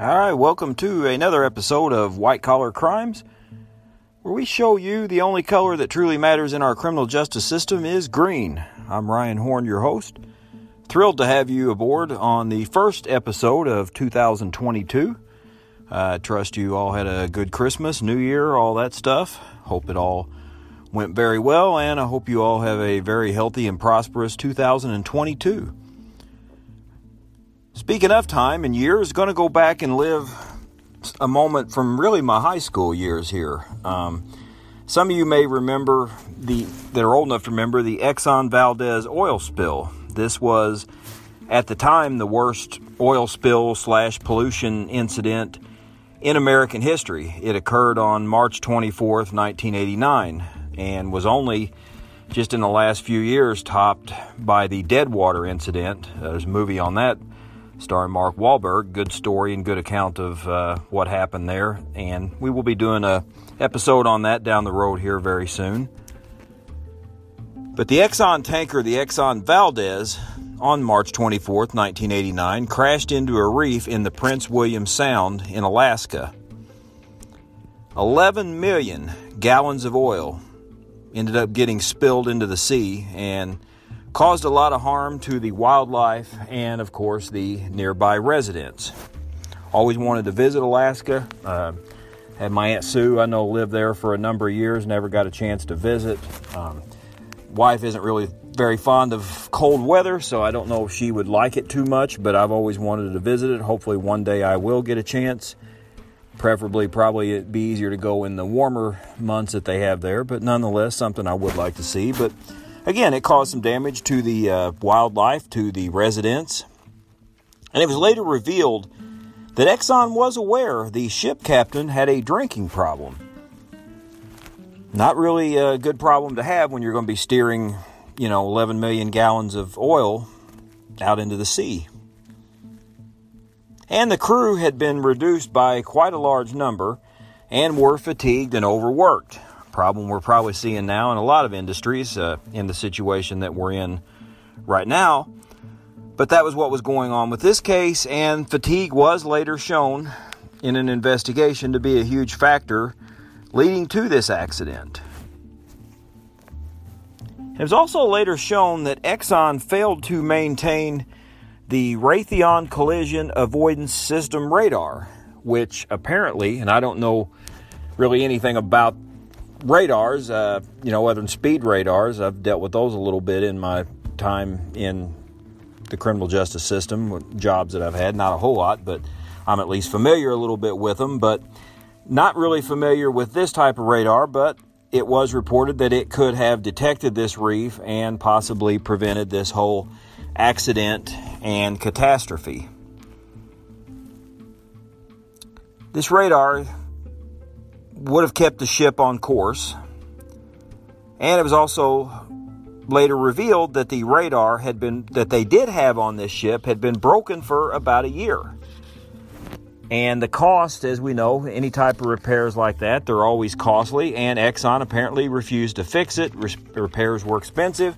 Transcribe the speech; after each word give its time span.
All 0.00 0.16
right, 0.16 0.32
welcome 0.32 0.76
to 0.76 1.06
another 1.06 1.42
episode 1.42 1.92
of 1.92 2.18
White 2.18 2.40
Collar 2.40 2.70
Crimes, 2.70 3.24
where 4.22 4.32
we 4.32 4.44
show 4.44 4.76
you 4.76 5.08
the 5.08 5.22
only 5.22 5.42
color 5.42 5.76
that 5.76 5.90
truly 5.90 6.16
matters 6.16 6.52
in 6.52 6.62
our 6.62 6.76
criminal 6.76 7.06
justice 7.06 7.44
system 7.44 7.84
is 7.84 8.06
green. 8.06 8.64
I'm 8.88 9.10
Ryan 9.10 9.38
Horn, 9.38 9.64
your 9.64 9.80
host. 9.80 10.16
Thrilled 10.88 11.18
to 11.18 11.26
have 11.26 11.50
you 11.50 11.72
aboard 11.72 12.12
on 12.12 12.48
the 12.48 12.66
first 12.66 13.08
episode 13.08 13.66
of 13.66 13.92
2022. 13.92 15.16
I 15.90 16.18
trust 16.18 16.56
you 16.56 16.76
all 16.76 16.92
had 16.92 17.08
a 17.08 17.26
good 17.26 17.50
Christmas, 17.50 18.00
New 18.00 18.18
Year, 18.18 18.54
all 18.54 18.74
that 18.74 18.94
stuff. 18.94 19.38
Hope 19.62 19.90
it 19.90 19.96
all 19.96 20.28
went 20.92 21.16
very 21.16 21.40
well, 21.40 21.76
and 21.76 21.98
I 21.98 22.06
hope 22.06 22.28
you 22.28 22.40
all 22.40 22.60
have 22.60 22.78
a 22.78 23.00
very 23.00 23.32
healthy 23.32 23.66
and 23.66 23.80
prosperous 23.80 24.36
2022. 24.36 25.74
Speaking 27.78 28.10
of 28.10 28.26
time 28.26 28.64
and 28.64 28.74
years, 28.74 29.12
going 29.12 29.28
to 29.28 29.34
go 29.34 29.48
back 29.48 29.82
and 29.82 29.96
live 29.96 30.28
a 31.20 31.28
moment 31.28 31.70
from 31.70 31.98
really 31.98 32.20
my 32.20 32.40
high 32.40 32.58
school 32.58 32.92
years 32.92 33.30
here. 33.30 33.64
Um, 33.84 34.28
some 34.86 35.10
of 35.10 35.16
you 35.16 35.24
may 35.24 35.46
remember 35.46 36.10
the 36.36 36.64
that 36.92 37.04
are 37.04 37.14
old 37.14 37.28
enough 37.28 37.44
to 37.44 37.50
remember 37.50 37.80
the 37.82 37.98
Exxon 37.98 38.50
Valdez 38.50 39.06
oil 39.06 39.38
spill. 39.38 39.92
This 40.10 40.40
was 40.40 40.88
at 41.48 41.68
the 41.68 41.76
time 41.76 42.18
the 42.18 42.26
worst 42.26 42.80
oil 43.00 43.28
spill 43.28 43.76
slash 43.76 44.18
pollution 44.18 44.88
incident 44.88 45.60
in 46.20 46.36
American 46.36 46.82
history. 46.82 47.36
It 47.40 47.54
occurred 47.54 47.96
on 47.96 48.26
March 48.26 48.60
24th, 48.60 49.32
1989, 49.32 50.42
and 50.76 51.12
was 51.12 51.24
only 51.24 51.72
just 52.28 52.52
in 52.52 52.60
the 52.60 52.68
last 52.68 53.02
few 53.02 53.20
years 53.20 53.62
topped 53.62 54.12
by 54.36 54.66
the 54.66 54.82
Deadwater 54.82 55.46
incident. 55.46 56.08
There's 56.20 56.44
a 56.44 56.48
movie 56.48 56.80
on 56.80 56.94
that 56.94 57.18
starring 57.78 58.12
Mark 58.12 58.36
Wahlberg. 58.36 58.92
Good 58.92 59.12
story 59.12 59.54
and 59.54 59.64
good 59.64 59.78
account 59.78 60.18
of 60.18 60.46
uh, 60.46 60.78
what 60.90 61.08
happened 61.08 61.48
there, 61.48 61.80
and 61.94 62.38
we 62.40 62.50
will 62.50 62.62
be 62.62 62.74
doing 62.74 63.04
a 63.04 63.24
episode 63.60 64.06
on 64.06 64.22
that 64.22 64.42
down 64.42 64.64
the 64.64 64.72
road 64.72 65.00
here 65.00 65.18
very 65.18 65.48
soon. 65.48 65.88
But 67.54 67.88
the 67.88 67.98
Exxon 67.98 68.42
tanker, 68.42 68.82
the 68.82 68.94
Exxon 68.94 69.44
Valdez, 69.44 70.18
on 70.60 70.82
March 70.82 71.12
24, 71.12 71.68
1989, 71.72 72.66
crashed 72.66 73.12
into 73.12 73.36
a 73.36 73.48
reef 73.48 73.86
in 73.86 74.02
the 74.02 74.10
Prince 74.10 74.50
William 74.50 74.86
Sound 74.86 75.44
in 75.48 75.62
Alaska. 75.62 76.34
11 77.96 78.60
million 78.60 79.12
gallons 79.38 79.84
of 79.84 79.94
oil 79.94 80.40
ended 81.14 81.36
up 81.36 81.52
getting 81.52 81.80
spilled 81.80 82.28
into 82.28 82.46
the 82.46 82.56
sea 82.56 83.06
and 83.14 83.58
caused 84.18 84.42
a 84.42 84.50
lot 84.50 84.72
of 84.72 84.80
harm 84.80 85.20
to 85.20 85.38
the 85.38 85.52
wildlife 85.52 86.34
and, 86.50 86.80
of 86.80 86.90
course, 86.90 87.30
the 87.30 87.58
nearby 87.70 88.18
residents. 88.18 88.90
Always 89.72 89.96
wanted 89.96 90.24
to 90.24 90.32
visit 90.32 90.60
Alaska. 90.60 91.28
Uh, 91.44 91.74
had 92.36 92.50
my 92.50 92.70
Aunt 92.70 92.82
Sue, 92.82 93.20
I 93.20 93.26
know, 93.26 93.46
lived 93.46 93.70
there 93.70 93.94
for 93.94 94.14
a 94.14 94.18
number 94.18 94.48
of 94.48 94.54
years, 94.56 94.88
never 94.88 95.08
got 95.08 95.28
a 95.28 95.30
chance 95.30 95.66
to 95.66 95.76
visit. 95.76 96.18
Um, 96.56 96.82
wife 97.50 97.84
isn't 97.84 98.02
really 98.02 98.28
very 98.56 98.76
fond 98.76 99.12
of 99.12 99.50
cold 99.52 99.86
weather, 99.86 100.18
so 100.18 100.42
I 100.42 100.50
don't 100.50 100.66
know 100.66 100.86
if 100.86 100.90
she 100.90 101.12
would 101.12 101.28
like 101.28 101.56
it 101.56 101.68
too 101.68 101.84
much, 101.84 102.20
but 102.20 102.34
I've 102.34 102.50
always 102.50 102.76
wanted 102.76 103.12
to 103.12 103.20
visit 103.20 103.50
it. 103.50 103.60
Hopefully, 103.60 103.98
one 103.98 104.24
day 104.24 104.42
I 104.42 104.56
will 104.56 104.82
get 104.82 104.98
a 104.98 105.04
chance. 105.04 105.54
Preferably, 106.38 106.88
probably 106.88 107.34
it'd 107.34 107.52
be 107.52 107.70
easier 107.70 107.90
to 107.90 107.96
go 107.96 108.24
in 108.24 108.34
the 108.34 108.44
warmer 108.44 109.00
months 109.16 109.52
that 109.52 109.64
they 109.64 109.78
have 109.82 110.00
there, 110.00 110.24
but 110.24 110.42
nonetheless, 110.42 110.96
something 110.96 111.28
I 111.28 111.34
would 111.34 111.54
like 111.54 111.76
to 111.76 111.84
see. 111.84 112.10
But 112.10 112.32
Again, 112.88 113.12
it 113.12 113.22
caused 113.22 113.50
some 113.50 113.60
damage 113.60 114.02
to 114.04 114.22
the 114.22 114.48
uh, 114.48 114.72
wildlife, 114.80 115.50
to 115.50 115.70
the 115.70 115.90
residents. 115.90 116.64
And 117.74 117.82
it 117.82 117.86
was 117.86 117.98
later 117.98 118.22
revealed 118.22 118.90
that 119.56 119.68
Exxon 119.68 120.14
was 120.14 120.38
aware 120.38 120.88
the 120.88 121.10
ship 121.10 121.44
captain 121.44 121.88
had 121.88 122.08
a 122.08 122.22
drinking 122.22 122.70
problem. 122.70 123.18
Not 124.94 125.18
really 125.18 125.58
a 125.58 125.76
good 125.76 126.00
problem 126.00 126.36
to 126.36 126.42
have 126.42 126.72
when 126.72 126.80
you're 126.80 126.94
going 126.94 127.04
to 127.04 127.12
be 127.12 127.14
steering, 127.14 127.76
you 128.16 128.30
know, 128.30 128.46
11 128.46 128.80
million 128.80 129.10
gallons 129.10 129.54
of 129.54 129.76
oil 129.76 130.26
out 130.98 131.18
into 131.18 131.36
the 131.36 131.44
sea. 131.44 131.88
And 133.90 134.10
the 134.10 134.16
crew 134.16 134.56
had 134.56 134.78
been 134.78 135.02
reduced 135.02 135.52
by 135.52 135.82
quite 135.82 136.14
a 136.14 136.18
large 136.18 136.54
number 136.54 136.98
and 137.50 137.76
were 137.76 137.98
fatigued 137.98 138.54
and 138.54 138.64
overworked 138.64 139.40
problem 139.72 140.08
we're 140.08 140.20
probably 140.20 140.52
seeing 140.52 140.86
now 140.86 141.12
in 141.12 141.18
a 141.18 141.24
lot 141.24 141.44
of 141.44 141.54
industries 141.54 142.18
uh, 142.18 142.36
in 142.52 142.66
the 142.66 142.74
situation 142.74 143.40
that 143.40 143.54
we're 143.54 143.72
in 143.72 144.00
right 144.66 144.86
now. 144.86 145.28
But 146.16 146.30
that 146.30 146.44
was 146.44 146.54
what 146.54 146.70
was 146.70 146.80
going 146.80 147.12
on 147.12 147.30
with 147.30 147.40
this 147.40 147.60
case, 147.60 148.04
and 148.06 148.50
fatigue 148.50 148.92
was 148.92 149.24
later 149.24 149.56
shown 149.56 150.10
in 150.62 150.74
an 150.74 150.88
investigation 150.88 151.72
to 151.72 151.80
be 151.80 152.00
a 152.00 152.04
huge 152.04 152.34
factor 152.34 152.94
leading 153.52 153.86
to 153.86 154.08
this 154.08 154.28
accident. 154.28 155.00
It 157.58 157.62
was 157.62 157.72
also 157.72 158.06
later 158.06 158.36
shown 158.36 158.84
that 158.84 159.02
Exxon 159.02 159.60
failed 159.62 160.02
to 160.04 160.22
maintain 160.22 161.06
the 161.68 161.96
Raytheon 161.96 162.70
Collision 162.70 163.30
Avoidance 163.34 163.92
System 163.92 164.52
radar, 164.52 165.08
which 165.42 165.86
apparently, 165.90 166.58
and 166.58 166.70
I 166.70 166.80
don't 166.80 166.98
know 166.98 167.30
really 167.96 168.24
anything 168.24 168.56
about 168.56 168.96
radars, 169.64 170.30
uh, 170.30 170.60
you 170.82 170.90
know, 170.90 171.06
other 171.06 171.20
than 171.20 171.28
speed 171.28 171.64
radars, 171.64 172.20
I've 172.20 172.42
dealt 172.42 172.60
with 172.60 172.72
those 172.72 172.94
a 172.94 172.98
little 172.98 173.20
bit 173.20 173.42
in 173.42 173.58
my 173.58 173.84
time 174.16 174.72
in 174.74 175.14
the 175.90 175.96
criminal 175.96 176.28
justice 176.28 176.64
system, 176.64 177.38
jobs 177.38 177.72
that 177.72 177.82
I've 177.82 177.94
had. 177.94 178.14
Not 178.14 178.34
a 178.34 178.38
whole 178.38 178.54
lot, 178.54 178.84
but 178.84 179.00
I'm 179.46 179.60
at 179.60 179.68
least 179.68 179.90
familiar 179.90 180.30
a 180.30 180.36
little 180.36 180.56
bit 180.56 180.76
with 180.76 180.98
them. 180.98 181.18
But 181.18 181.42
not 182.06 182.36
really 182.36 182.62
familiar 182.62 183.10
with 183.10 183.32
this 183.32 183.52
type 183.52 183.78
of 183.78 183.84
radar, 183.84 184.26
but 184.26 184.58
it 184.90 185.06
was 185.06 185.34
reported 185.34 185.78
that 185.78 185.92
it 185.92 186.08
could 186.08 186.34
have 186.34 186.62
detected 186.62 187.14
this 187.14 187.36
reef 187.36 187.78
and 187.84 188.18
possibly 188.18 188.78
prevented 188.78 189.30
this 189.30 189.50
whole 189.50 189.88
accident 190.34 191.12
and 191.42 191.80
catastrophe. 191.80 192.68
This 195.92 196.10
radar 196.10 196.64
would 197.98 198.22
have 198.22 198.34
kept 198.34 198.58
the 198.58 198.66
ship 198.66 199.00
on 199.00 199.18
course. 199.18 199.74
And 201.20 201.40
it 201.40 201.42
was 201.42 201.52
also 201.52 202.26
later 202.86 203.16
revealed 203.16 203.74
that 203.74 203.88
the 203.88 204.04
radar 204.04 204.58
had 204.58 204.80
been 204.80 205.06
that 205.12 205.30
they 205.30 205.44
did 205.44 205.68
have 205.68 205.98
on 205.98 206.16
this 206.16 206.30
ship 206.30 206.64
had 206.64 206.80
been 206.80 206.94
broken 206.94 207.42
for 207.42 207.72
about 207.72 208.04
a 208.04 208.08
year. 208.08 208.54
And 209.90 210.22
the 210.22 210.28
cost, 210.28 210.84
as 210.84 211.00
we 211.00 211.14
know, 211.14 211.46
any 211.46 211.70
type 211.70 212.00
of 212.00 212.06
repairs 212.06 212.56
like 212.56 212.78
that, 212.78 213.06
they're 213.06 213.24
always 213.24 213.54
costly. 213.54 214.14
And 214.14 214.38
Exxon 214.38 214.82
apparently 214.82 215.28
refused 215.28 215.76
to 215.76 215.84
fix 215.84 216.18
it. 216.18 216.34
Re- 216.34 216.54
repairs 216.74 217.24
were 217.24 217.38
expensive. 217.38 217.96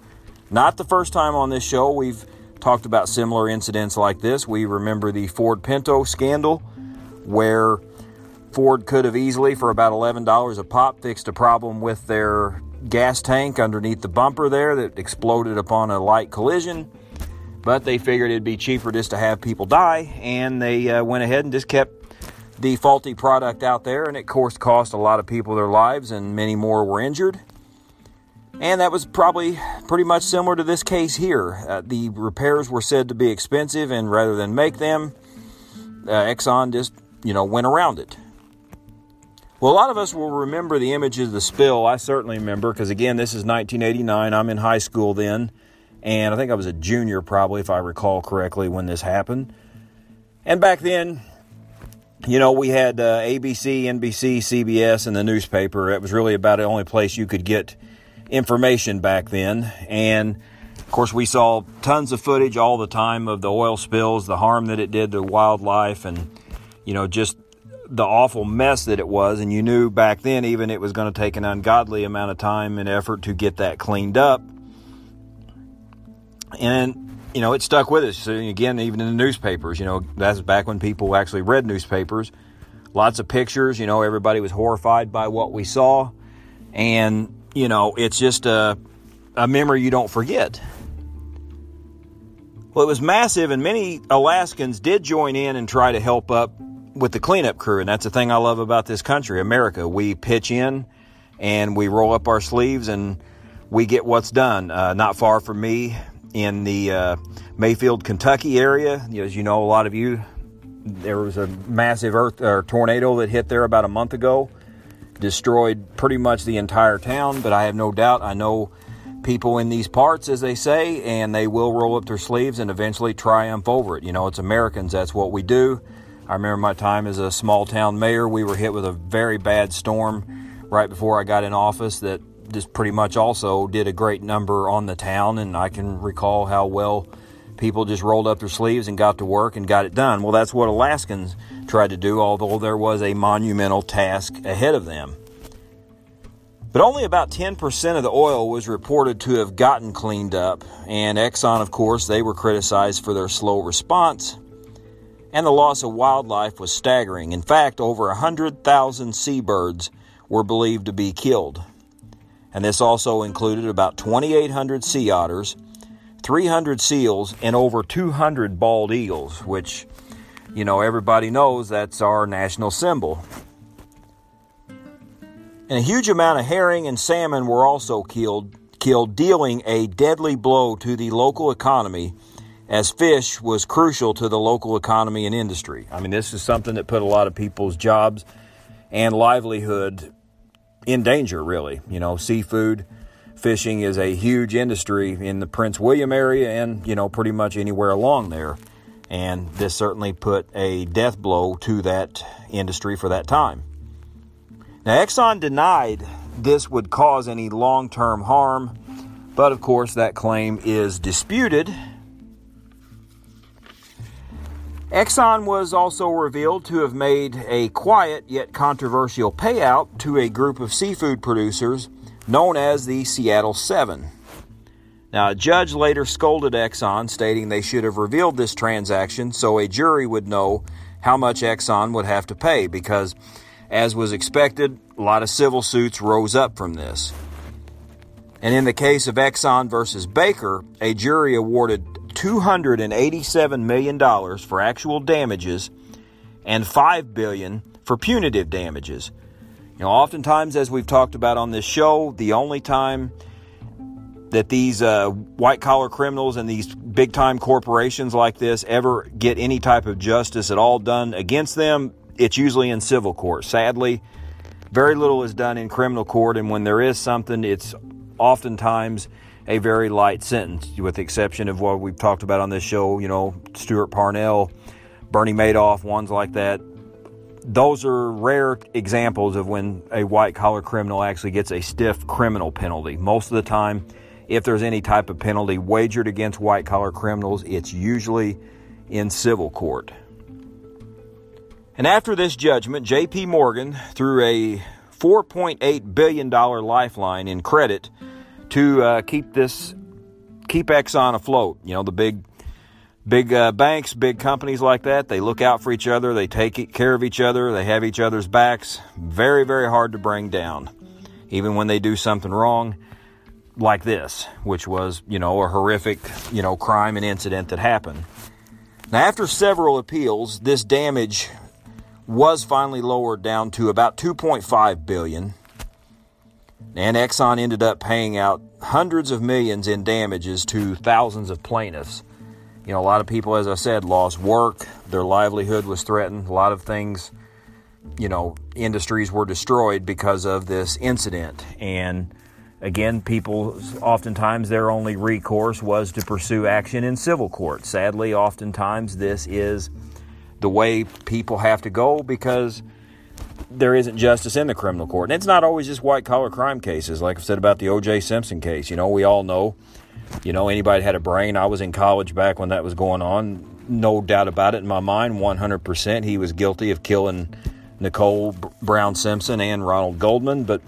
Not 0.50 0.76
the 0.76 0.84
first 0.84 1.12
time 1.12 1.34
on 1.34 1.50
this 1.50 1.64
show 1.64 1.90
we've 1.90 2.24
talked 2.60 2.86
about 2.86 3.08
similar 3.08 3.48
incidents 3.48 3.96
like 3.96 4.20
this. 4.20 4.46
We 4.46 4.66
remember 4.66 5.10
the 5.10 5.26
Ford 5.26 5.62
Pinto 5.62 6.04
scandal, 6.04 6.58
where 7.24 7.78
Ford 8.52 8.86
could 8.86 9.04
have 9.04 9.16
easily, 9.16 9.54
for 9.54 9.70
about 9.70 9.92
$11 9.92 10.58
a 10.58 10.64
pop, 10.64 11.00
fixed 11.00 11.28
a 11.28 11.32
problem 11.32 11.80
with 11.80 12.06
their 12.06 12.62
gas 12.88 13.22
tank 13.22 13.58
underneath 13.58 14.00
the 14.00 14.08
bumper 14.08 14.48
there 14.48 14.74
that 14.76 14.98
exploded 14.98 15.56
upon 15.56 15.90
a 15.90 15.98
light 15.98 16.30
collision. 16.30 16.90
But 17.62 17.84
they 17.84 17.98
figured 17.98 18.30
it'd 18.30 18.42
be 18.42 18.56
cheaper 18.56 18.90
just 18.90 19.10
to 19.10 19.18
have 19.18 19.40
people 19.40 19.66
die, 19.66 20.12
and 20.20 20.60
they 20.60 20.88
uh, 20.88 21.04
went 21.04 21.22
ahead 21.22 21.44
and 21.44 21.52
just 21.52 21.68
kept 21.68 21.92
the 22.58 22.76
faulty 22.76 23.14
product 23.14 23.62
out 23.62 23.84
there, 23.84 24.04
and 24.04 24.16
it, 24.16 24.20
of 24.20 24.26
course, 24.26 24.56
cost 24.56 24.92
a 24.92 24.96
lot 24.96 25.20
of 25.20 25.26
people 25.26 25.54
their 25.54 25.68
lives, 25.68 26.10
and 26.10 26.34
many 26.34 26.56
more 26.56 26.84
were 26.84 27.00
injured. 27.00 27.40
And 28.60 28.80
that 28.80 28.92
was 28.92 29.06
probably 29.06 29.58
pretty 29.88 30.04
much 30.04 30.22
similar 30.22 30.56
to 30.56 30.62
this 30.62 30.82
case 30.82 31.16
here. 31.16 31.64
Uh, 31.66 31.82
the 31.84 32.10
repairs 32.10 32.68
were 32.68 32.82
said 32.82 33.08
to 33.08 33.14
be 33.14 33.30
expensive, 33.30 33.90
and 33.90 34.10
rather 34.10 34.36
than 34.36 34.54
make 34.54 34.78
them, 34.78 35.14
uh, 36.06 36.10
Exxon 36.10 36.72
just, 36.72 36.92
you 37.24 37.32
know, 37.32 37.44
went 37.44 37.66
around 37.66 37.98
it. 37.98 38.16
Well, 39.60 39.72
a 39.72 39.74
lot 39.74 39.90
of 39.90 39.98
us 39.98 40.14
will 40.14 40.30
remember 40.30 40.78
the 40.78 40.94
images 40.94 41.28
of 41.28 41.32
the 41.32 41.40
spill. 41.42 41.84
I 41.84 41.96
certainly 41.96 42.38
remember 42.38 42.72
because, 42.72 42.88
again, 42.88 43.18
this 43.18 43.34
is 43.34 43.44
1989. 43.44 44.32
I'm 44.32 44.48
in 44.48 44.56
high 44.56 44.78
school 44.78 45.12
then, 45.12 45.50
and 46.02 46.32
I 46.32 46.36
think 46.38 46.50
I 46.50 46.54
was 46.54 46.64
a 46.64 46.72
junior 46.72 47.20
probably, 47.20 47.60
if 47.60 47.68
I 47.68 47.76
recall 47.76 48.22
correctly, 48.22 48.68
when 48.68 48.86
this 48.86 49.02
happened. 49.02 49.52
And 50.46 50.62
back 50.62 50.80
then, 50.80 51.20
you 52.26 52.38
know, 52.38 52.52
we 52.52 52.70
had 52.70 53.00
uh, 53.00 53.18
ABC, 53.18 53.84
NBC, 53.84 54.38
CBS, 54.38 55.06
and 55.06 55.14
the 55.14 55.22
newspaper. 55.22 55.90
It 55.90 56.00
was 56.00 56.10
really 56.10 56.32
about 56.32 56.56
the 56.56 56.64
only 56.64 56.84
place 56.84 57.18
you 57.18 57.26
could 57.26 57.44
get 57.44 57.76
information 58.30 59.00
back 59.00 59.28
then. 59.28 59.70
And 59.90 60.36
of 60.78 60.90
course, 60.90 61.12
we 61.12 61.26
saw 61.26 61.64
tons 61.82 62.12
of 62.12 62.22
footage 62.22 62.56
all 62.56 62.78
the 62.78 62.86
time 62.86 63.28
of 63.28 63.42
the 63.42 63.50
oil 63.50 63.76
spills, 63.76 64.26
the 64.26 64.38
harm 64.38 64.66
that 64.66 64.78
it 64.78 64.90
did 64.90 65.12
to 65.12 65.22
wildlife, 65.22 66.06
and, 66.06 66.30
you 66.86 66.94
know, 66.94 67.06
just 67.06 67.36
the 67.90 68.04
awful 68.04 68.44
mess 68.44 68.84
that 68.86 69.00
it 69.00 69.08
was, 69.08 69.40
and 69.40 69.52
you 69.52 69.62
knew 69.62 69.90
back 69.90 70.22
then 70.22 70.44
even 70.44 70.70
it 70.70 70.80
was 70.80 70.92
going 70.92 71.12
to 71.12 71.20
take 71.20 71.36
an 71.36 71.44
ungodly 71.44 72.04
amount 72.04 72.30
of 72.30 72.38
time 72.38 72.78
and 72.78 72.88
effort 72.88 73.22
to 73.22 73.34
get 73.34 73.56
that 73.56 73.78
cleaned 73.78 74.16
up. 74.16 74.42
And 76.58 77.10
you 77.34 77.40
know, 77.40 77.52
it 77.52 77.62
stuck 77.62 77.90
with 77.90 78.04
us. 78.04 78.16
So 78.16 78.32
again, 78.32 78.80
even 78.80 79.00
in 79.00 79.06
the 79.06 79.12
newspapers, 79.12 79.78
you 79.78 79.86
know, 79.86 80.00
that's 80.16 80.40
back 80.40 80.66
when 80.66 80.80
people 80.80 81.14
actually 81.14 81.42
read 81.42 81.66
newspapers. 81.66 82.32
Lots 82.92 83.18
of 83.20 83.28
pictures, 83.28 83.78
you 83.78 83.86
know, 83.86 84.02
everybody 84.02 84.40
was 84.40 84.50
horrified 84.50 85.12
by 85.12 85.28
what 85.28 85.52
we 85.52 85.64
saw. 85.64 86.10
And, 86.72 87.42
you 87.54 87.68
know, 87.68 87.94
it's 87.96 88.18
just 88.18 88.46
a, 88.46 88.76
a 89.36 89.46
memory 89.46 89.82
you 89.82 89.90
don't 89.90 90.10
forget. 90.10 90.60
Well, 92.72 92.84
it 92.84 92.88
was 92.88 93.00
massive, 93.00 93.50
and 93.50 93.62
many 93.62 94.00
Alaskans 94.10 94.78
did 94.78 95.02
join 95.02 95.34
in 95.34 95.56
and 95.56 95.68
try 95.68 95.92
to 95.92 96.00
help 96.00 96.30
up 96.30 96.52
with 96.94 97.12
the 97.12 97.20
cleanup 97.20 97.58
crew. 97.58 97.80
And 97.80 97.88
that's 97.88 98.04
the 98.04 98.10
thing 98.10 98.30
I 98.30 98.36
love 98.36 98.58
about 98.58 98.86
this 98.86 99.02
country, 99.02 99.40
America. 99.40 99.88
We 99.88 100.14
pitch 100.14 100.50
in 100.50 100.86
and 101.38 101.76
we 101.76 101.88
roll 101.88 102.12
up 102.12 102.28
our 102.28 102.40
sleeves 102.40 102.88
and 102.88 103.22
we 103.70 103.86
get 103.86 104.04
what's 104.04 104.30
done. 104.30 104.70
Uh, 104.70 104.94
not 104.94 105.16
far 105.16 105.40
from 105.40 105.60
me 105.60 105.96
in 106.34 106.64
the 106.64 106.92
uh, 106.92 107.16
Mayfield, 107.56 108.04
Kentucky 108.04 108.58
area, 108.58 109.06
as 109.16 109.34
you 109.34 109.42
know, 109.42 109.62
a 109.62 109.66
lot 109.66 109.86
of 109.86 109.94
you, 109.94 110.22
there 110.84 111.18
was 111.18 111.36
a 111.36 111.46
massive 111.46 112.14
earth 112.14 112.40
or 112.40 112.62
tornado 112.62 113.16
that 113.16 113.28
hit 113.28 113.48
there 113.48 113.64
about 113.64 113.84
a 113.84 113.88
month 113.88 114.12
ago, 114.12 114.48
destroyed 115.18 115.96
pretty 115.96 116.16
much 116.16 116.44
the 116.44 116.56
entire 116.56 116.98
town. 116.98 117.40
But 117.42 117.52
I 117.52 117.64
have 117.64 117.74
no 117.74 117.92
doubt, 117.92 118.22
I 118.22 118.34
know 118.34 118.70
people 119.22 119.58
in 119.58 119.68
these 119.68 119.88
parts, 119.88 120.28
as 120.28 120.40
they 120.40 120.54
say, 120.54 121.02
and 121.02 121.34
they 121.34 121.46
will 121.46 121.72
roll 121.72 121.96
up 121.96 122.06
their 122.06 122.18
sleeves 122.18 122.58
and 122.58 122.70
eventually 122.70 123.12
triumph 123.12 123.68
over 123.68 123.98
it. 123.98 124.04
You 124.04 124.12
know, 124.12 124.26
it's 124.26 124.38
Americans, 124.38 124.92
that's 124.92 125.12
what 125.12 125.32
we 125.32 125.42
do. 125.42 125.80
I 126.30 126.34
remember 126.34 126.58
my 126.58 126.74
time 126.74 127.08
as 127.08 127.18
a 127.18 127.32
small 127.32 127.66
town 127.66 127.98
mayor, 127.98 128.28
we 128.28 128.44
were 128.44 128.54
hit 128.54 128.72
with 128.72 128.84
a 128.84 128.92
very 128.92 129.36
bad 129.36 129.72
storm 129.72 130.62
right 130.70 130.88
before 130.88 131.20
I 131.20 131.24
got 131.24 131.42
in 131.42 131.52
office 131.52 131.98
that 132.00 132.20
just 132.52 132.72
pretty 132.72 132.92
much 132.92 133.16
also 133.16 133.66
did 133.66 133.88
a 133.88 133.92
great 133.92 134.22
number 134.22 134.68
on 134.68 134.86
the 134.86 134.94
town, 134.94 135.38
and 135.38 135.56
I 135.56 135.70
can 135.70 136.00
recall 136.00 136.46
how 136.46 136.66
well 136.66 137.08
people 137.56 137.84
just 137.84 138.04
rolled 138.04 138.28
up 138.28 138.38
their 138.38 138.48
sleeves 138.48 138.86
and 138.86 138.96
got 138.96 139.18
to 139.18 139.24
work 139.24 139.56
and 139.56 139.66
got 139.66 139.86
it 139.86 139.94
done. 139.96 140.22
Well, 140.22 140.30
that's 140.30 140.54
what 140.54 140.68
Alaskans 140.68 141.34
tried 141.66 141.90
to 141.90 141.96
do, 141.96 142.20
although 142.20 142.60
there 142.60 142.76
was 142.76 143.02
a 143.02 143.12
monumental 143.12 143.82
task 143.82 144.32
ahead 144.44 144.76
of 144.76 144.84
them. 144.84 145.16
But 146.70 146.80
only 146.80 147.02
about 147.02 147.32
10% 147.32 147.96
of 147.96 148.04
the 148.04 148.10
oil 148.12 148.48
was 148.48 148.68
reported 148.68 149.18
to 149.22 149.40
have 149.40 149.56
gotten 149.56 149.92
cleaned 149.92 150.36
up, 150.36 150.62
and 150.86 151.18
Exxon, 151.18 151.60
of 151.60 151.72
course, 151.72 152.06
they 152.06 152.22
were 152.22 152.34
criticized 152.34 153.02
for 153.04 153.14
their 153.14 153.28
slow 153.28 153.62
response. 153.62 154.38
And 155.32 155.46
the 155.46 155.52
loss 155.52 155.82
of 155.82 155.92
wildlife 155.92 156.58
was 156.58 156.72
staggering. 156.72 157.32
In 157.32 157.42
fact, 157.42 157.80
over 157.80 158.08
100,000 158.08 159.14
seabirds 159.14 159.90
were 160.28 160.42
believed 160.42 160.86
to 160.86 160.92
be 160.92 161.12
killed. 161.12 161.62
And 162.52 162.64
this 162.64 162.80
also 162.80 163.22
included 163.22 163.66
about 163.66 163.96
2,800 163.96 164.82
sea 164.82 165.10
otters, 165.10 165.56
300 166.22 166.80
seals, 166.80 167.34
and 167.42 167.54
over 167.54 167.82
200 167.82 168.58
bald 168.58 168.92
eagles, 168.92 169.44
which, 169.44 169.86
you 170.54 170.64
know, 170.64 170.80
everybody 170.80 171.30
knows 171.30 171.68
that's 171.68 172.00
our 172.00 172.26
national 172.26 172.72
symbol. 172.72 173.24
And 174.68 175.78
a 175.78 175.82
huge 175.82 176.08
amount 176.08 176.40
of 176.40 176.46
herring 176.46 176.88
and 176.88 176.98
salmon 176.98 177.46
were 177.46 177.64
also 177.64 178.02
killed, 178.02 178.56
killed, 178.80 179.14
dealing 179.14 179.62
a 179.64 179.86
deadly 179.86 180.34
blow 180.34 180.74
to 180.74 180.96
the 180.96 181.10
local 181.10 181.52
economy 181.52 182.14
as 182.70 182.92
fish 182.92 183.40
was 183.40 183.64
crucial 183.64 184.14
to 184.14 184.28
the 184.28 184.38
local 184.38 184.76
economy 184.76 185.26
and 185.26 185.34
industry. 185.34 185.88
I 185.90 186.00
mean, 186.00 186.12
this 186.12 186.32
is 186.32 186.40
something 186.40 186.76
that 186.76 186.86
put 186.86 187.02
a 187.02 187.04
lot 187.04 187.26
of 187.26 187.34
people's 187.34 187.76
jobs 187.76 188.24
and 188.92 189.12
livelihood 189.12 190.14
in 190.86 191.02
danger, 191.02 191.42
really. 191.42 191.80
You 191.90 191.98
know, 191.98 192.16
seafood, 192.16 192.86
fishing 193.34 193.80
is 193.80 193.98
a 193.98 194.14
huge 194.14 194.54
industry 194.54 195.10
in 195.10 195.40
the 195.40 195.48
Prince 195.48 195.80
William 195.80 196.12
area 196.12 196.62
and, 196.62 196.86
you 196.86 196.94
know, 196.94 197.08
pretty 197.08 197.32
much 197.32 197.56
anywhere 197.56 197.90
along 197.90 198.30
there. 198.30 198.56
And 199.10 199.48
this 199.54 199.74
certainly 199.74 200.12
put 200.12 200.48
a 200.54 200.84
death 200.84 201.18
blow 201.18 201.56
to 201.56 201.82
that 201.82 202.24
industry 202.50 202.96
for 202.96 203.08
that 203.08 203.26
time. 203.26 203.64
Now, 204.86 205.04
Exxon 205.04 205.40
denied 205.40 206.06
this 206.38 206.70
would 206.70 206.88
cause 206.88 207.26
any 207.26 207.50
long 207.50 207.88
term 207.88 208.22
harm, 208.22 208.78
but 209.34 209.50
of 209.50 209.60
course, 209.60 209.94
that 209.94 210.14
claim 210.14 210.60
is 210.64 211.00
disputed. 211.00 211.74
Exxon 214.90 215.44
was 215.44 215.72
also 215.72 216.08
revealed 216.08 216.64
to 216.64 216.80
have 216.80 216.94
made 216.94 217.44
a 217.46 217.68
quiet 217.68 218.24
yet 218.26 218.52
controversial 218.52 219.30
payout 219.30 219.98
to 220.00 220.18
a 220.18 220.28
group 220.28 220.58
of 220.58 220.74
seafood 220.74 221.22
producers 221.22 221.88
known 222.26 222.56
as 222.56 222.86
the 222.86 223.04
Seattle 223.04 223.54
Seven. 223.54 224.08
Now, 225.12 225.28
a 225.28 225.34
judge 225.36 225.74
later 225.74 226.04
scolded 226.04 226.54
Exxon, 226.54 227.08
stating 227.08 227.48
they 227.48 227.62
should 227.62 227.84
have 227.84 227.98
revealed 227.98 228.36
this 228.36 228.52
transaction 228.52 229.30
so 229.30 229.60
a 229.60 229.68
jury 229.68 230.08
would 230.08 230.26
know 230.26 230.64
how 231.02 231.16
much 231.16 231.42
Exxon 231.42 231.92
would 231.94 232.06
have 232.06 232.26
to 232.26 232.34
pay 232.34 232.66
because 232.66 233.14
as 233.70 233.94
was 233.94 234.12
expected, 234.12 234.80
a 234.98 235.02
lot 235.02 235.22
of 235.22 235.30
civil 235.30 235.62
suits 235.62 236.02
rose 236.02 236.34
up 236.34 236.56
from 236.56 236.74
this. 236.74 237.12
And 238.42 238.52
in 238.52 238.64
the 238.64 238.72
case 238.72 239.06
of 239.06 239.14
Exxon 239.14 239.70
versus 239.70 240.08
Baker, 240.08 240.64
a 240.80 240.94
jury 240.94 241.36
awarded 241.36 241.84
$287 242.20 243.60
million 243.60 244.38
for 244.38 244.60
actual 244.60 245.00
damages 245.00 245.70
and 246.44 246.66
5 246.66 247.14
billion 247.14 247.62
for 247.84 247.96
punitive 247.96 248.50
damages. 248.50 249.10
You 249.74 249.80
know, 249.80 249.90
oftentimes, 249.90 250.56
as 250.56 250.70
we've 250.70 250.86
talked 250.86 251.14
about 251.14 251.36
on 251.36 251.50
this 251.50 251.64
show, 251.64 252.12
the 252.16 252.34
only 252.34 252.60
time 252.60 253.12
that 254.30 254.48
these 254.48 254.82
uh, 254.82 255.08
white 255.08 255.60
collar 255.60 255.88
criminals 255.88 256.36
and 256.36 256.48
these 256.48 256.74
big 256.74 257.12
time 257.12 257.38
corporations 257.38 258.14
like 258.14 258.38
this 258.38 258.64
ever 258.68 259.04
get 259.18 259.38
any 259.38 259.58
type 259.58 259.86
of 259.86 259.98
justice 259.98 260.50
at 260.50 260.58
all 260.58 260.78
done 260.78 261.14
against 261.14 261.54
them 261.54 261.92
it's 262.20 262.36
usually 262.36 262.70
in 262.70 262.80
civil 262.80 263.14
court. 263.14 263.44
Sadly, 263.44 264.02
very 264.70 264.94
little 264.94 265.24
is 265.24 265.34
done 265.34 265.58
in 265.58 265.68
criminal 265.68 266.04
court, 266.04 266.36
and 266.36 266.50
when 266.50 266.64
there 266.64 266.80
is 266.80 266.98
something, 266.98 267.42
it's 267.44 267.74
oftentimes 268.18 269.08
a 269.50 269.58
very 269.58 269.88
light 269.88 270.22
sentence, 270.22 270.70
with 270.78 270.94
the 270.94 271.02
exception 271.02 271.48
of 271.48 271.60
what 271.60 271.80
we've 271.80 271.96
talked 271.96 272.22
about 272.22 272.40
on 272.40 272.50
this 272.50 272.62
show, 272.62 273.00
you 273.00 273.08
know, 273.08 273.34
Stewart 273.56 273.90
Parnell, 273.90 274.52
Bernie 275.10 275.32
Madoff, 275.32 275.82
ones 275.82 276.08
like 276.08 276.34
that. 276.34 276.60
Those 277.44 277.84
are 277.84 278.12
rare 278.12 278.60
examples 278.74 279.34
of 279.34 279.48
when 279.48 279.82
a 279.90 280.04
white 280.04 280.36
collar 280.36 280.62
criminal 280.62 281.02
actually 281.02 281.32
gets 281.32 281.50
a 281.50 281.60
stiff 281.62 282.06
criminal 282.06 282.52
penalty. 282.52 282.96
Most 282.96 283.32
of 283.32 283.34
the 283.34 283.42
time, 283.42 283.84
if 284.28 284.44
there's 284.44 284.62
any 284.62 284.80
type 284.80 285.10
of 285.10 285.18
penalty 285.18 285.58
wagered 285.58 286.06
against 286.06 286.38
white 286.38 286.64
collar 286.64 286.92
criminals, 286.92 287.42
it's 287.42 287.72
usually 287.72 288.38
in 288.88 289.10
civil 289.10 289.50
court. 289.50 289.90
And 291.76 291.88
after 291.88 292.14
this 292.14 292.36
judgment, 292.36 292.86
J.P. 292.86 293.26
Morgan 293.26 293.76
threw 293.94 294.24
a 294.24 294.62
$4.8 295.00 295.92
billion 295.92 296.30
lifeline 296.30 297.26
in 297.26 297.40
credit 297.40 297.90
to 298.50 298.82
uh, 298.82 299.02
keep 299.02 299.32
this, 299.32 299.74
keep 300.48 300.66
Exxon 300.66 301.14
afloat. 301.14 301.58
You 301.64 301.74
know, 301.74 301.82
the 301.82 301.92
big, 301.92 302.24
big 303.06 303.32
uh, 303.32 303.52
banks, 303.52 303.94
big 303.94 304.18
companies 304.18 304.60
like 304.60 304.82
that, 304.84 305.08
they 305.08 305.20
look 305.20 305.40
out 305.40 305.62
for 305.62 305.72
each 305.72 305.88
other, 305.88 306.14
they 306.14 306.26
take 306.26 306.72
care 306.72 306.94
of 306.94 307.02
each 307.02 307.20
other, 307.20 307.52
they 307.52 307.64
have 307.64 307.84
each 307.84 308.00
other's 308.00 308.28
backs. 308.28 308.80
Very, 308.96 309.44
very 309.44 309.68
hard 309.68 309.92
to 309.92 309.98
bring 309.98 310.28
down, 310.28 310.70
even 311.28 311.54
when 311.54 311.66
they 311.66 311.78
do 311.78 311.96
something 311.96 312.30
wrong 312.30 312.76
like 313.56 313.84
this, 313.84 314.24
which 314.44 314.66
was, 314.66 315.02
you 315.08 315.18
know, 315.18 315.42
a 315.42 315.48
horrific, 315.48 315.98
you 316.32 316.42
know, 316.42 316.56
crime 316.56 316.96
and 316.96 317.04
incident 317.04 317.48
that 317.48 317.58
happened. 317.58 318.04
Now, 318.90 319.00
after 319.06 319.26
several 319.26 319.78
appeals, 319.78 320.40
this 320.40 320.64
damage 320.64 321.28
was 322.06 322.42
finally 322.42 322.80
lowered 322.80 323.22
down 323.22 323.52
to 323.52 323.68
about 323.68 323.96
2.5 323.96 324.84
billion 324.84 325.34
and 326.76 326.96
Exxon 326.96 327.38
ended 327.38 327.62
up 327.62 327.80
paying 327.80 328.16
out 328.16 328.42
hundreds 328.60 329.10
of 329.10 329.22
millions 329.22 329.66
in 329.66 329.84
damages 329.84 330.44
to 330.46 330.74
thousands 330.76 331.30
of 331.30 331.42
plaintiffs. 331.42 332.02
You 332.66 332.72
know, 332.72 332.80
a 332.80 332.82
lot 332.82 333.00
of 333.00 333.06
people, 333.06 333.36
as 333.36 333.48
I 333.48 333.54
said, 333.54 333.84
lost 333.84 334.18
work, 334.18 334.66
their 334.88 335.02
livelihood 335.02 335.64
was 335.64 335.82
threatened, 335.82 336.28
a 336.28 336.32
lot 336.32 336.52
of 336.52 336.62
things, 336.62 337.10
you 337.98 338.08
know, 338.08 338.36
industries 338.54 339.10
were 339.10 339.24
destroyed 339.24 339.84
because 339.84 340.24
of 340.24 340.46
this 340.46 340.76
incident. 340.76 341.44
And 341.58 342.14
again, 342.60 343.00
people, 343.00 343.60
oftentimes, 343.80 344.48
their 344.48 344.70
only 344.70 344.96
recourse 344.96 345.62
was 345.62 345.92
to 345.92 346.04
pursue 346.04 346.46
action 346.46 346.84
in 346.84 346.96
civil 346.96 347.28
court. 347.28 347.64
Sadly, 347.64 348.14
oftentimes, 348.14 348.98
this 348.98 349.26
is 349.26 349.70
the 350.40 350.48
way 350.48 350.84
people 350.84 351.38
have 351.38 351.62
to 351.62 351.70
go 351.70 352.02
because 352.02 352.62
there 353.50 353.74
isn't 353.74 353.96
justice 353.96 354.36
in 354.36 354.46
the 354.46 354.54
criminal 354.54 354.86
court. 354.86 355.10
And 355.10 355.16
it's 355.16 355.26
not 355.26 355.42
always 355.42 355.66
just 355.66 355.82
white 355.82 356.04
collar 356.04 356.30
crime 356.30 356.60
cases. 356.60 357.02
Like 357.02 357.18
I 357.18 357.22
said 357.22 357.38
about 357.38 357.58
the 357.58 357.68
O.J. 357.68 358.00
Simpson 358.00 358.40
case, 358.40 358.70
you 358.70 358.76
know, 358.76 358.88
we 358.88 359.02
all 359.04 359.22
know, 359.24 359.56
you 360.22 360.32
know, 360.32 360.48
anybody 360.48 360.82
had 360.82 360.94
a 360.94 361.00
brain. 361.00 361.36
I 361.36 361.46
was 361.46 361.60
in 361.60 361.72
college 361.72 362.14
back 362.14 362.38
when 362.38 362.50
that 362.50 362.62
was 362.62 362.74
going 362.74 363.02
on. 363.02 363.44
No 363.68 364.00
doubt 364.00 364.28
about 364.28 364.54
it 364.54 364.58
in 364.58 364.66
my 364.66 364.80
mind, 364.80 365.14
100%. 365.14 366.04
He 366.04 366.16
was 366.18 366.32
guilty 366.32 366.70
of 366.70 366.82
killing 366.82 367.34
Nicole 367.80 368.32
Brown 368.62 368.94
Simpson 368.94 369.40
and 369.40 369.66
Ronald 369.66 369.98
Goldman. 369.98 370.44
But 370.44 370.62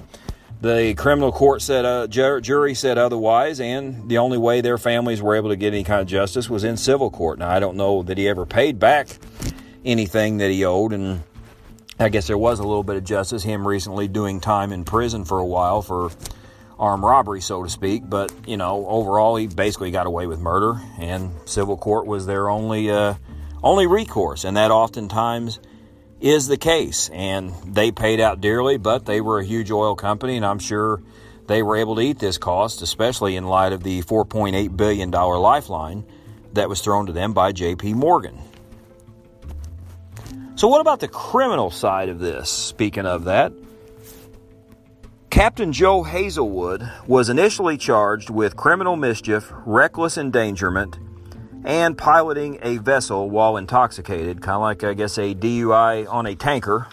The 0.60 0.94
criminal 0.94 1.32
court 1.32 1.60
said, 1.60 1.84
uh, 1.84 2.06
jury 2.06 2.74
said 2.74 2.96
otherwise, 2.96 3.58
and 3.58 4.08
the 4.08 4.18
only 4.18 4.38
way 4.38 4.60
their 4.60 4.78
families 4.78 5.20
were 5.20 5.34
able 5.34 5.48
to 5.48 5.56
get 5.56 5.72
any 5.74 5.82
kind 5.82 6.00
of 6.00 6.06
justice 6.06 6.48
was 6.48 6.62
in 6.62 6.76
civil 6.76 7.10
court. 7.10 7.40
Now, 7.40 7.50
I 7.50 7.58
don't 7.58 7.76
know 7.76 8.04
that 8.04 8.16
he 8.16 8.28
ever 8.28 8.46
paid 8.46 8.78
back 8.78 9.08
anything 9.84 10.38
that 10.38 10.52
he 10.52 10.64
owed, 10.64 10.92
and 10.92 11.24
I 11.98 12.08
guess 12.08 12.26
there 12.26 12.38
was 12.38 12.58
a 12.58 12.64
little 12.64 12.82
bit 12.82 12.96
of 12.96 13.04
justice, 13.04 13.42
him 13.42 13.66
recently 13.66 14.08
doing 14.08 14.40
time 14.40 14.72
in 14.72 14.84
prison 14.84 15.24
for 15.24 15.38
a 15.38 15.46
while 15.46 15.82
for 15.82 16.10
armed 16.78 17.04
robbery, 17.04 17.40
so 17.40 17.62
to 17.62 17.70
speak. 17.70 18.02
But, 18.08 18.32
you 18.46 18.56
know, 18.56 18.86
overall, 18.86 19.36
he 19.36 19.46
basically 19.46 19.90
got 19.90 20.06
away 20.06 20.26
with 20.26 20.40
murder, 20.40 20.80
and 20.98 21.32
civil 21.44 21.76
court 21.76 22.06
was 22.06 22.26
their 22.26 22.48
only, 22.48 22.90
uh, 22.90 23.14
only 23.62 23.86
recourse, 23.86 24.44
and 24.44 24.56
that 24.56 24.70
oftentimes 24.70 25.60
is 26.20 26.48
the 26.48 26.56
case. 26.56 27.10
And 27.12 27.52
they 27.66 27.92
paid 27.92 28.20
out 28.20 28.40
dearly, 28.40 28.78
but 28.78 29.04
they 29.04 29.20
were 29.20 29.38
a 29.38 29.44
huge 29.44 29.70
oil 29.70 29.94
company, 29.94 30.36
and 30.36 30.46
I'm 30.46 30.58
sure 30.58 31.02
they 31.46 31.62
were 31.62 31.76
able 31.76 31.96
to 31.96 32.00
eat 32.00 32.18
this 32.18 32.38
cost, 32.38 32.82
especially 32.82 33.36
in 33.36 33.46
light 33.46 33.72
of 33.72 33.82
the 33.82 34.02
$4.8 34.02 34.76
billion 34.76 35.10
lifeline 35.10 36.04
that 36.54 36.68
was 36.68 36.80
thrown 36.80 37.06
to 37.06 37.12
them 37.12 37.32
by 37.32 37.52
JP 37.52 37.94
Morgan. 37.94 38.38
So, 40.62 40.68
what 40.68 40.80
about 40.80 41.00
the 41.00 41.08
criminal 41.08 41.72
side 41.72 42.08
of 42.08 42.20
this? 42.20 42.48
Speaking 42.48 43.04
of 43.04 43.24
that, 43.24 43.52
Captain 45.28 45.72
Joe 45.72 46.04
Hazelwood 46.04 46.88
was 47.04 47.28
initially 47.28 47.76
charged 47.76 48.30
with 48.30 48.54
criminal 48.54 48.94
mischief, 48.94 49.52
reckless 49.66 50.16
endangerment, 50.16 51.00
and 51.64 51.98
piloting 51.98 52.60
a 52.62 52.76
vessel 52.76 53.28
while 53.28 53.56
intoxicated, 53.56 54.40
kind 54.40 54.54
of 54.54 54.60
like, 54.60 54.84
I 54.84 54.94
guess, 54.94 55.18
a 55.18 55.34
DUI 55.34 56.08
on 56.08 56.26
a 56.26 56.36
tanker. 56.36 56.86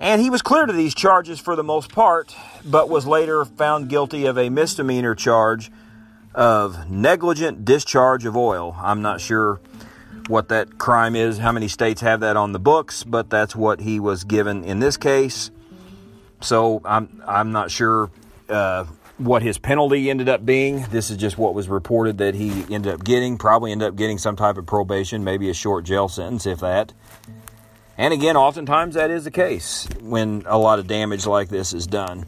And 0.00 0.20
he 0.20 0.30
was 0.30 0.42
cleared 0.42 0.68
of 0.68 0.74
these 0.74 0.96
charges 0.96 1.38
for 1.38 1.54
the 1.54 1.62
most 1.62 1.92
part, 1.92 2.34
but 2.64 2.88
was 2.88 3.06
later 3.06 3.44
found 3.44 3.88
guilty 3.88 4.26
of 4.26 4.36
a 4.36 4.48
misdemeanor 4.48 5.14
charge 5.14 5.70
of 6.34 6.90
negligent 6.90 7.64
discharge 7.64 8.26
of 8.26 8.36
oil. 8.36 8.76
I'm 8.80 9.00
not 9.00 9.20
sure 9.20 9.60
what 10.28 10.48
that 10.48 10.78
crime 10.78 11.14
is, 11.14 11.38
how 11.38 11.52
many 11.52 11.68
states 11.68 12.00
have 12.00 12.20
that 12.20 12.36
on 12.36 12.52
the 12.52 12.58
books, 12.58 13.04
but 13.04 13.30
that's 13.30 13.54
what 13.54 13.80
he 13.80 14.00
was 14.00 14.24
given 14.24 14.64
in 14.64 14.80
this 14.80 14.96
case. 14.96 15.50
So 16.40 16.80
I'm 16.84 17.22
I'm 17.26 17.52
not 17.52 17.70
sure 17.70 18.10
uh, 18.48 18.84
what 19.18 19.42
his 19.42 19.58
penalty 19.58 20.10
ended 20.10 20.28
up 20.28 20.44
being. 20.44 20.82
This 20.90 21.10
is 21.10 21.16
just 21.16 21.38
what 21.38 21.54
was 21.54 21.68
reported 21.68 22.18
that 22.18 22.34
he 22.34 22.64
ended 22.72 22.92
up 22.92 23.04
getting. 23.04 23.38
Probably 23.38 23.72
ended 23.72 23.88
up 23.88 23.96
getting 23.96 24.18
some 24.18 24.36
type 24.36 24.58
of 24.58 24.66
probation, 24.66 25.24
maybe 25.24 25.48
a 25.48 25.54
short 25.54 25.84
jail 25.84 26.08
sentence, 26.08 26.46
if 26.46 26.60
that. 26.60 26.92
And 27.98 28.12
again, 28.12 28.36
oftentimes 28.36 28.94
that 28.94 29.10
is 29.10 29.24
the 29.24 29.30
case 29.30 29.88
when 30.02 30.42
a 30.46 30.58
lot 30.58 30.78
of 30.78 30.86
damage 30.86 31.26
like 31.26 31.48
this 31.48 31.72
is 31.72 31.86
done. 31.86 32.26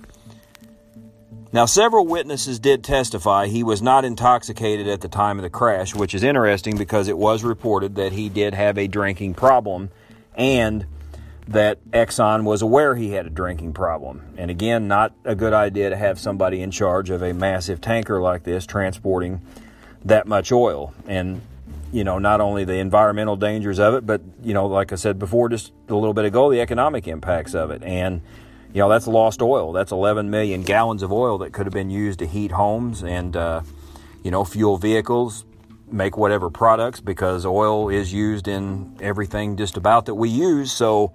Now, 1.50 1.64
several 1.64 2.07
witnesses 2.07 2.59
did 2.59 2.85
testify 2.85 3.47
he 3.47 3.62
was 3.62 3.81
not 3.81 4.05
intoxicated 4.05 4.87
at 4.87 5.00
the 5.00 5.09
time 5.09 5.38
of 5.38 5.43
the 5.43 5.50
crash, 5.50 5.95
which 5.95 6.14
is 6.14 6.23
interesting 6.23 6.76
because 6.76 7.09
it 7.09 7.17
was 7.17 7.43
reported 7.43 7.95
that 7.95 8.12
he 8.12 8.28
did 8.28 8.52
have 8.52 8.76
a 8.76 8.87
drinking 8.87 9.33
problem 9.33 9.90
and 10.35 10.85
that 11.49 11.78
Exxon 11.90 12.45
was 12.45 12.61
aware 12.61 12.95
he 12.95 13.12
had 13.12 13.26
a 13.26 13.31
drinking 13.31 13.73
problem. 13.73 14.23
And 14.37 14.50
again, 14.50 14.88
not 14.88 15.14
a 15.25 15.35
good 15.35 15.55
idea 15.55 15.88
to 15.88 15.97
have 15.97 16.19
somebody 16.19 16.61
in 16.61 16.71
charge 16.71 17.09
of 17.09 17.23
a 17.23 17.33
massive 17.33 17.81
tanker 17.81 18.21
like 18.21 18.45
this 18.45 18.67
transporting 18.67 19.40
that 20.05 20.26
much 20.26 20.52
oil. 20.52 20.93
And, 21.07 21.40
you 21.90 22.05
know, 22.05 22.19
not 22.19 22.43
only 22.43 22.64
the 22.64 22.75
environmental 22.75 23.37
dangers 23.37 23.78
of 23.78 23.95
it, 23.95 24.05
but, 24.05 24.21
you 24.43 24.52
know, 24.52 24.67
like 24.67 24.93
I 24.93 24.97
said 24.97 25.19
before 25.19 25.49
just 25.49 25.73
a 25.88 25.95
little 25.95 26.12
bit 26.12 26.26
ago, 26.26 26.50
the 26.50 26.61
economic 26.61 27.09
impacts 27.09 27.55
of 27.55 27.71
it. 27.71 27.83
And, 27.83 28.21
you 28.72 28.80
know, 28.80 28.88
that's 28.88 29.06
lost 29.06 29.42
oil. 29.42 29.72
That's 29.72 29.92
11 29.92 30.30
million 30.30 30.62
gallons 30.62 31.02
of 31.02 31.12
oil 31.12 31.38
that 31.38 31.52
could 31.52 31.66
have 31.66 31.72
been 31.72 31.90
used 31.90 32.18
to 32.18 32.26
heat 32.26 32.52
homes 32.52 33.02
and, 33.02 33.37
uh, 33.37 33.62
you 34.22 34.30
know, 34.30 34.44
fuel 34.44 34.76
vehicles, 34.76 35.44
make 35.90 36.16
whatever 36.16 36.50
products 36.50 37.00
because 37.00 37.46
oil 37.46 37.88
is 37.88 38.12
used 38.12 38.46
in 38.46 38.96
everything 39.00 39.56
just 39.56 39.76
about 39.76 40.06
that 40.06 40.14
we 40.14 40.28
use. 40.28 40.70
So, 40.70 41.12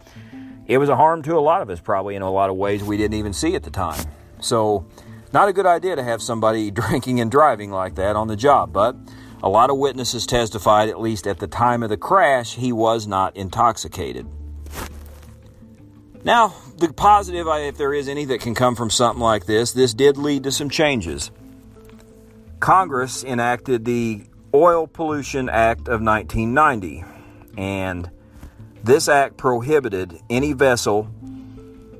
it 0.65 0.77
was 0.77 0.89
a 0.89 0.95
harm 0.95 1.22
to 1.24 1.38
a 1.38 1.41
lot 1.41 1.62
of 1.62 1.69
us, 1.69 1.79
probably 1.79 2.15
in 2.15 2.22
a 2.22 2.31
lot 2.31 2.50
of 2.50 2.55
ways 2.55 2.83
we 2.83 2.98
didn't 2.98 3.15
even 3.15 3.33
see 3.33 3.55
at 3.55 3.63
the 3.63 3.69
time. 3.69 4.05
So, 4.39 4.86
not 5.33 5.50
a 5.50 5.53
good 5.53 5.65
idea 5.65 5.95
to 5.95 6.03
have 6.03 6.22
somebody 6.22 6.72
drinking 6.81 7.19
and 7.19 7.29
driving 7.29 7.72
like 7.72 7.95
that 7.95 8.15
on 8.15 8.27
the 8.27 8.36
job, 8.36 8.72
but 8.72 8.95
a 9.41 9.50
lot 9.50 9.69
of 9.69 9.77
witnesses 9.77 10.25
testified, 10.25 10.88
at 10.89 11.01
least 11.01 11.27
at 11.27 11.39
the 11.39 11.48
time 11.48 11.83
of 11.83 11.89
the 11.89 11.98
crash, 11.98 12.55
he 12.55 12.72
was 12.72 13.05
not 13.07 13.36
intoxicated. 13.36 14.25
Now, 16.24 16.55
the 16.77 16.92
positive, 16.94 17.48
if 17.48 17.77
there 17.77 17.94
is 17.94 18.08
any 18.08 18.25
that 18.25 18.42
can 18.42 18.56
come 18.56 18.75
from 18.75 18.89
something 18.89 19.22
like 19.22 19.46
this, 19.46 19.74
this 19.74 19.94
did 19.94 20.18
lead 20.18 20.44
to 20.44 20.51
some 20.51 20.70
changes. 20.70 21.32
Congress 22.60 23.24
enacted 23.24 23.86
the 23.86 24.24
Oil 24.53 24.88
Pollution 24.88 25.50
Act 25.50 25.88
of 25.88 26.01
1990, 26.01 27.03
and 27.58 28.10
this 28.84 29.08
act 29.08 29.38
prohibited 29.38 30.20
any 30.30 30.53
vessel 30.53 31.10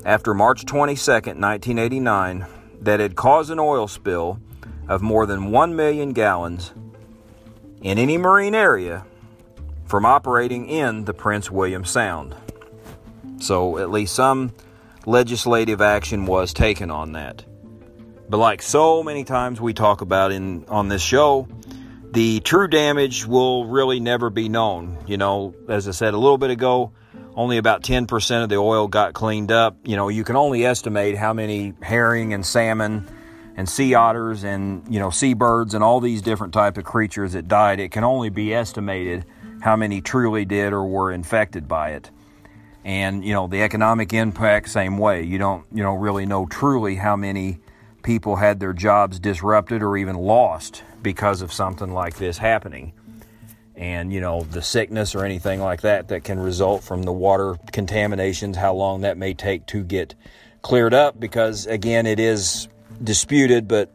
after 0.06 0.34
March 0.34 0.65
22, 0.65 1.12
1989, 1.12 2.46
that 2.82 3.00
had 3.00 3.15
caused 3.15 3.50
an 3.51 3.60
oil 3.60 3.88
spill 3.88 4.39
of 4.88 5.01
more 5.01 5.25
than 5.25 5.51
1 5.51 5.75
million 5.75 6.12
gallons 6.12 6.74
in 7.82 7.98
any 7.98 8.18
marine 8.18 8.53
area 8.53 9.06
from 9.86 10.06
operating 10.06 10.68
in 10.68 11.06
the 11.06 11.13
Prince 11.13 11.50
William 11.50 11.86
Sound. 11.86 12.36
So, 13.43 13.77
at 13.77 13.91
least 13.91 14.15
some 14.15 14.53
legislative 15.05 15.81
action 15.81 16.25
was 16.25 16.53
taken 16.53 16.89
on 16.89 17.12
that. 17.13 17.43
But 18.29 18.38
like 18.38 18.62
so 18.62 19.03
many 19.03 19.25
times 19.25 19.59
we 19.59 19.73
talk 19.73 20.01
about 20.01 20.31
in 20.31 20.65
on 20.69 20.88
this 20.88 21.01
show, 21.01 21.47
the 22.12 22.39
true 22.39 22.67
damage 22.67 23.25
will 23.25 23.65
really 23.65 24.00
never 24.00 24.29
be 24.29 24.47
known. 24.47 24.97
You 25.07 25.17
know, 25.17 25.53
as 25.67 25.88
I 25.88 25.91
said 25.91 26.13
a 26.13 26.17
little 26.17 26.38
bit 26.38 26.51
ago, 26.51 26.93
only 27.35 27.57
about 27.57 27.83
10% 27.83 28.43
of 28.43 28.50
the 28.50 28.55
oil 28.55 28.88
got 28.88 29.13
cleaned 29.13 29.51
up. 29.51 29.77
You 29.83 29.97
know, 29.97 30.07
you 30.07 30.23
can 30.23 30.35
only 30.35 30.65
estimate 30.65 31.17
how 31.17 31.33
many 31.33 31.73
herring 31.81 32.33
and 32.33 32.45
salmon 32.45 33.09
and 33.57 33.67
sea 33.67 33.93
otters 33.93 34.43
and, 34.43 34.83
you 34.91 35.00
know, 35.00 35.09
seabirds 35.09 35.73
and 35.73 35.83
all 35.83 36.00
these 36.00 36.21
different 36.21 36.53
type 36.53 36.77
of 36.77 36.85
creatures 36.85 37.33
that 37.33 37.47
died. 37.47 37.79
It 37.79 37.91
can 37.91 38.03
only 38.03 38.29
be 38.29 38.53
estimated 38.53 39.25
how 39.62 39.75
many 39.75 40.01
truly 40.01 40.45
did 40.45 40.71
or 40.71 40.85
were 40.85 41.12
infected 41.12 41.67
by 41.67 41.91
it. 41.91 42.09
And, 42.86 43.24
you 43.24 43.34
know, 43.34 43.48
the 43.48 43.62
economic 43.62 44.13
impact 44.13 44.70
same 44.70 44.98
way. 44.98 45.24
You 45.24 45.38
don't, 45.38 45.66
you 45.74 45.84
know, 45.84 45.94
really 45.94 46.25
know 46.25 46.46
truly 46.46 46.96
how 46.96 47.16
many 47.16 47.60
people 48.04 48.36
had 48.36 48.60
their 48.60 48.74
jobs 48.74 49.20
disrupted 49.20 49.82
or 49.82 49.96
even 49.96 50.18
lost 50.18 50.84
because 51.02 51.42
of 51.42 51.54
something 51.54 51.94
like 51.94 52.18
this 52.18 52.38
happening. 52.38 52.92
And, 53.75 54.12
you 54.12 54.22
know, 54.22 54.42
the 54.42 54.62
sickness 54.62 55.16
or 55.16 55.25
anything 55.25 55.62
like 55.62 55.82
that 55.82 56.10
that 56.10 56.24
can 56.24 56.40
result 56.40 56.84
from 56.84 57.04
the 57.04 57.13
water 57.13 57.56
contaminations, 57.72 58.58
how 58.58 58.74
long 58.74 59.02
that 59.02 59.18
may 59.18 59.34
take 59.34 59.66
to 59.68 59.84
get 59.84 60.13
cleared 60.62 60.94
up, 60.94 61.20
because 61.20 61.66
again, 61.66 62.06
it 62.06 62.20
is 62.20 62.68
disputed, 63.04 63.68
but 63.68 63.94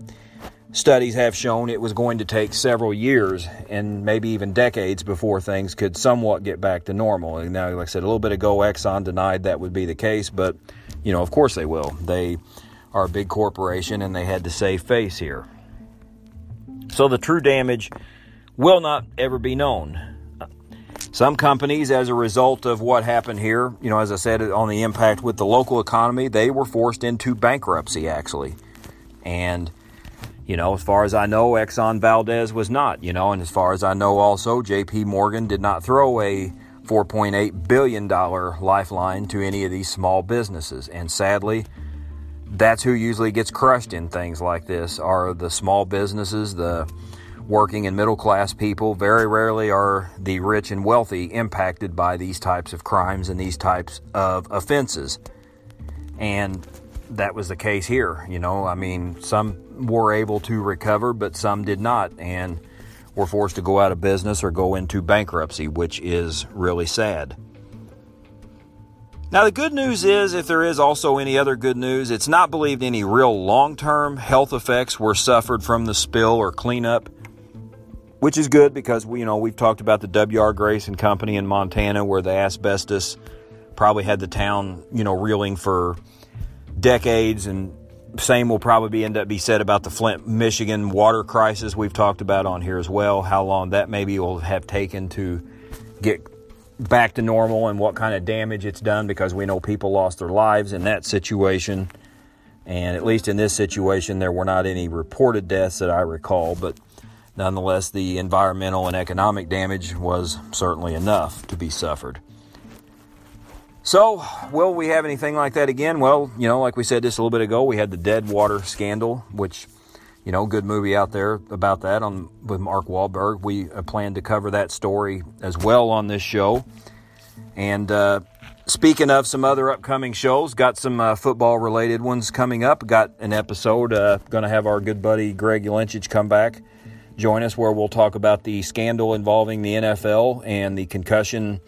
studies 0.79 1.15
have 1.15 1.35
shown 1.35 1.69
it 1.69 1.81
was 1.81 1.93
going 1.93 2.19
to 2.19 2.25
take 2.25 2.55
several 2.55 2.95
years 2.95 3.47
and 3.69 4.05
maybe 4.05 4.31
even 4.31 4.53
decades 4.53 5.03
before 5.03 5.41
things 5.41 5.75
could 5.75 5.97
somewhat 5.97 6.45
get 6.45 6.61
back 6.61 6.85
to 6.85 6.95
normal. 6.95 7.39
And 7.39 7.53
now, 7.53 7.69
like 7.71 7.89
I 7.89 7.91
said, 7.91 8.03
a 8.03 8.07
little 8.07 8.21
bit 8.21 8.33
ago, 8.33 8.59
Exxon 8.59 9.05
denied 9.05 9.43
that 9.43 9.61
would 9.61 9.73
be 9.73 9.87
the 9.87 9.95
case, 9.95 10.31
but, 10.31 10.57
you 11.03 11.13
know, 11.13 11.21
of 11.21 11.31
course 11.31 11.55
they 11.55 11.67
will. 11.67 11.91
They 12.01 12.39
are 12.95 13.05
a 13.05 13.09
big 13.09 13.29
corporation 13.29 14.03
and 14.03 14.15
they 14.15 14.25
had 14.25 14.45
to 14.45 14.51
save 14.51 14.83
face 14.83 15.19
here. 15.19 15.47
So 16.93 17.09
the 17.09 17.19
true 17.19 17.41
damage 17.41 17.91
will 18.57 18.81
not 18.81 19.05
ever 19.19 19.39
be 19.39 19.55
known. 19.55 20.01
Some 21.11 21.37
companies, 21.37 21.91
as 21.91 22.09
a 22.09 22.15
result 22.15 22.67
of 22.67 22.81
what 22.81 23.03
happened 23.03 23.41
here, 23.41 23.75
you 23.81 23.91
know, 23.91 23.99
as 23.99 24.13
I 24.13 24.17
said, 24.17 24.41
on 24.43 24.69
the 24.69 24.83
impact 24.83 25.23
with 25.23 25.37
the 25.37 25.47
local 25.47 25.81
economy, 25.81 26.29
they 26.29 26.51
were 26.51 26.65
forced 26.65 27.03
into 27.03 27.35
bankruptcy 27.35 28.09
actually. 28.09 28.55
And, 29.25 29.71
you 30.49 30.57
know, 30.57 30.73
as 30.73 30.83
far 30.83 31.05
as 31.05 31.13
I 31.13 31.27
know, 31.27 31.53
Exxon 31.53 32.01
Valdez 32.01 32.55
was 32.55 32.71
not, 32.71 33.05
you 33.05 33.13
know, 33.13 33.33
and 33.33 33.43
as 33.43 33.51
far 33.51 33.75
as 33.75 33.83
I 33.83 33.93
know 33.93 34.17
also, 34.19 34.63
JP 34.63 35.05
Morgan 35.05 35.47
did 35.47 35.61
not 35.61 35.85
throw 35.85 36.23
a 36.23 36.51
$4.8 36.85 37.69
billion 37.69 38.09
lifeline 38.09 39.27
to 39.27 39.43
any 39.43 39.67
of 39.67 39.71
these 39.71 39.91
small 39.91 40.23
businesses. 40.23 40.89
And 40.89 41.13
sadly, 41.13 41.67
that's 42.47 42.83
who 42.83 42.93
usually 42.93 43.31
gets 43.31 43.51
crushed 43.51 43.93
in 43.93 44.09
things 44.09 44.41
like 44.41 44.67
this 44.67 44.99
are 44.99 45.35
the 45.35 45.51
small 45.51 45.85
businesses, 45.85 46.55
the 46.55 46.91
working 47.47 47.87
and 47.87 47.95
middle 47.95 48.17
class 48.17 48.55
people. 48.55 48.95
Very 48.95 49.27
rarely 49.27 49.71
are 49.71 50.11
the 50.19 50.41
rich 50.41 50.71
and 50.71 50.83
wealthy 50.83 51.25
impacted 51.25 51.95
by 51.95 52.17
these 52.17 52.41
types 52.41 52.73
of 52.73 52.85
crimes 52.85 53.29
and 53.29 53.39
these 53.39 53.59
types 53.59 54.01
of 54.15 54.51
offenses. 54.51 55.19
And 56.19 56.67
that 57.11 57.35
was 57.35 57.49
the 57.49 57.57
case 57.57 57.87
here. 57.87 58.27
You 58.31 58.39
know, 58.39 58.65
I 58.65 58.75
mean, 58.75 59.21
some 59.21 59.68
were 59.79 60.13
able 60.13 60.41
to 60.41 60.61
recover, 60.61 61.13
but 61.13 61.37
some 61.37 61.65
did 61.65 61.81
not, 61.81 62.13
and 62.19 62.61
were 63.15 63.27
forced 63.27 63.57
to 63.57 63.63
go 63.63 63.81
out 63.81 63.93
of 63.93 64.01
business 64.01 64.45
or 64.45 64.51
go 64.51 64.75
into 64.75 65.03
bankruptcy, 65.03 65.69
which 65.69 66.01
is 66.01 66.47
really 66.53 66.87
sad. 66.87 67.37
Now, 69.31 69.45
the 69.45 69.53
good 69.53 69.75
news 69.75 70.05
is, 70.05 70.33
if 70.33 70.47
there 70.47 70.65
is 70.65 70.79
also 70.79 71.19
any 71.19 71.37
other 71.37 71.55
good 71.55 71.77
news, 71.77 72.11
it's 72.11 72.29
not 72.29 72.51
believed 72.51 72.83
any 72.83 73.05
real 73.05 73.45
long 73.45 73.77
term 73.77 74.17
health 74.17 74.55
effects 74.55 74.99
were 74.99 75.15
suffered 75.15 75.63
from 75.63 75.85
the 75.85 75.95
spill 75.95 76.35
or 76.35 76.51
cleanup, 76.51 77.11
which 78.21 78.39
is 78.39 78.49
good 78.49 78.73
because 78.73 79.05
you 79.05 79.27
know, 79.27 79.37
we've 79.37 79.57
talked 79.57 79.83
about 79.83 80.01
the 80.01 80.09
W.R. 80.09 80.55
Grace 80.55 80.89
and 80.89 80.97
Company 80.97 81.37
in 81.37 81.47
Montana 81.47 82.07
where 82.07 82.23
the 82.23 82.31
asbestos 82.31 83.19
probably 83.77 84.05
had 84.05 84.19
the 84.19 84.27
town, 84.27 84.83
you 84.93 85.05
know, 85.05 85.13
reeling 85.13 85.57
for 85.57 85.97
decades, 86.81 87.47
and 87.47 87.75
same 88.19 88.49
will 88.49 88.59
probably 88.59 89.05
end 89.05 89.17
up 89.17 89.29
be 89.29 89.39
said 89.39 89.61
about 89.61 89.83
the 89.83 89.91
Flint, 89.91 90.27
Michigan 90.27 90.91
water 90.91 91.25
crisis 91.25 91.77
we've 91.77 91.93
talked 91.93 92.21
about 92.21 92.47
on 92.47 92.63
here 92.63 92.79
as 92.79 92.89
well. 92.89 93.23
How 93.23 93.45
long 93.45 93.71
that 93.71 93.89
maybe 93.89 94.19
will 94.19 94.39
have 94.39 94.67
taken 94.67 95.09
to 95.11 95.47
get 96.01 96.27
back 96.81 97.15
to 97.15 97.23
normal 97.23 97.69
and 97.69 97.79
what 97.79 97.95
kind 97.95 98.15
of 98.15 98.25
damage 98.25 98.65
it's 98.65 98.81
done 98.81 99.07
because 99.07 99.35
we 99.35 99.47
know 99.47 99.61
people 99.61 99.91
lost 99.91 100.21
their 100.21 100.29
lives 100.29 100.73
in 100.73 100.85
that 100.85 101.05
situation. 101.05 101.91
And 102.65 102.97
at 102.97 103.05
least 103.05 103.29
in 103.29 103.37
this 103.37 103.53
situation, 103.53 104.19
there 104.19 104.33
were 104.33 104.45
not 104.45 104.67
any 104.67 104.89
reported 104.89 105.49
deaths 105.49 105.79
that 105.79 105.91
I 105.91 106.01
recall, 106.01 106.55
but 106.55 106.79
nonetheless, 107.37 107.91
the 107.91 108.19
environmental 108.19 108.87
and 108.87 108.97
economic 108.97 109.49
damage 109.49 109.95
was 109.97 110.39
certainly 110.53 110.95
enough 110.95 111.47
to 111.49 111.57
be 111.57 111.71
suffered. 111.71 112.21
So, 113.89 114.23
will 114.53 114.75
we 114.75 114.89
have 114.89 115.07
anything 115.07 115.35
like 115.35 115.55
that 115.55 115.71
again? 115.71 115.99
Well, 115.99 116.31
you 116.37 116.47
know, 116.47 116.61
like 116.61 116.77
we 116.77 116.85
said 116.85 117.05
just 117.05 117.17
a 117.17 117.23
little 117.23 117.31
bit 117.31 117.41
ago, 117.41 117.63
we 117.63 117.79
had 117.79 117.91
the 117.91 117.97
Dead 117.97 118.29
Water 118.29 118.63
scandal, 118.63 119.25
which 119.33 119.67
you 120.27 120.31
know, 120.31 120.45
good 120.45 120.67
movie 120.67 120.95
out 120.95 121.11
there 121.13 121.41
about 121.51 121.81
that 121.81 122.03
on 122.03 122.29
with 122.45 122.61
Mark 122.61 122.85
Wahlberg. 122.85 123.41
We 123.41 123.65
plan 123.65 124.13
to 124.13 124.21
cover 124.21 124.51
that 124.51 124.71
story 124.71 125.23
as 125.41 125.57
well 125.57 125.89
on 125.89 126.07
this 126.07 126.21
show. 126.21 126.67
And 127.57 127.91
uh, 127.91 128.21
speaking 128.67 129.09
of 129.09 129.27
some 129.27 129.43
other 129.43 129.71
upcoming 129.71 130.13
shows, 130.13 130.53
got 130.53 130.77
some 130.77 131.01
uh, 131.01 131.15
football 131.15 131.59
related 131.59 132.03
ones 132.03 132.31
coming 132.31 132.65
up. 132.65 132.87
Got 132.87 133.13
an 133.21 133.33
episode. 133.33 133.95
Uh, 133.95 134.19
Going 134.29 134.43
to 134.43 134.51
have 134.51 134.67
our 134.67 134.81
good 134.81 135.01
buddy 135.01 135.33
Greg 135.33 135.65
Ulinchich 135.65 136.11
come 136.11 136.29
back, 136.29 136.61
join 137.17 137.43
us, 137.43 137.57
where 137.57 137.73
we'll 137.73 137.89
talk 137.89 138.17
about 138.17 138.45
the 138.45 138.61
scandal 138.61 139.15
involving 139.15 139.63
the 139.63 139.73
NFL 139.73 140.43
and 140.45 140.77
the 140.77 140.85
concussion 140.85 141.63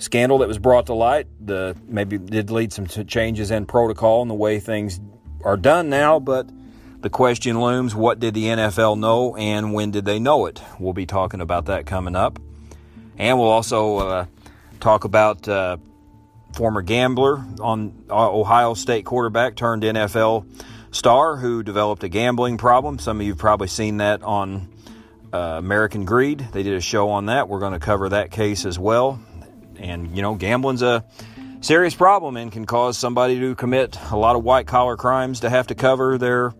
scandal 0.00 0.38
that 0.38 0.48
was 0.48 0.58
brought 0.58 0.86
to 0.86 0.94
light. 0.94 1.28
The 1.40 1.76
maybe 1.86 2.18
did 2.18 2.50
lead 2.50 2.72
some 2.72 2.86
changes 2.86 3.50
in 3.50 3.66
protocol 3.66 4.22
and 4.22 4.30
the 4.30 4.34
way 4.34 4.58
things 4.58 5.00
are 5.44 5.56
done 5.56 5.88
now, 5.88 6.18
but 6.18 6.48
the 7.00 7.10
question 7.10 7.60
looms 7.60 7.94
what 7.94 8.18
did 8.18 8.34
the 8.34 8.44
NFL 8.44 8.98
know 8.98 9.36
and 9.36 9.72
when 9.72 9.90
did 9.90 10.04
they 10.04 10.18
know 10.18 10.46
it? 10.46 10.60
We'll 10.78 10.92
be 10.92 11.06
talking 11.06 11.40
about 11.40 11.66
that 11.66 11.86
coming 11.86 12.16
up. 12.16 12.38
And 13.16 13.38
we'll 13.38 13.48
also 13.48 13.98
uh, 13.98 14.26
talk 14.80 15.04
about 15.04 15.46
uh, 15.46 15.76
former 16.54 16.82
gambler 16.82 17.44
on 17.60 18.04
uh, 18.10 18.30
Ohio 18.30 18.74
State 18.74 19.04
quarterback 19.04 19.56
turned 19.56 19.82
NFL 19.82 20.46
star 20.90 21.36
who 21.36 21.62
developed 21.62 22.02
a 22.02 22.08
gambling 22.08 22.58
problem. 22.58 22.98
Some 22.98 23.20
of 23.20 23.26
you 23.26 23.32
have 23.32 23.38
probably 23.38 23.68
seen 23.68 23.98
that 23.98 24.22
on 24.22 24.68
uh, 25.32 25.56
American 25.58 26.04
Greed. 26.04 26.48
They 26.52 26.62
did 26.62 26.74
a 26.74 26.80
show 26.80 27.10
on 27.10 27.26
that. 27.26 27.48
We're 27.48 27.60
going 27.60 27.74
to 27.74 27.78
cover 27.78 28.08
that 28.08 28.30
case 28.30 28.64
as 28.64 28.78
well. 28.78 29.20
And, 29.80 30.14
you 30.14 30.22
know, 30.22 30.34
gambling's 30.34 30.82
a 30.82 31.04
serious 31.60 31.94
problem 31.94 32.36
and 32.36 32.52
can 32.52 32.66
cause 32.66 32.98
somebody 32.98 33.40
to 33.40 33.54
commit 33.54 33.98
a 34.10 34.16
lot 34.16 34.36
of 34.36 34.44
white 34.44 34.66
collar 34.66 34.96
crimes 34.96 35.40
to 35.40 35.50
have 35.50 35.66
to 35.68 35.74
cover 35.74 36.18
their 36.18 36.52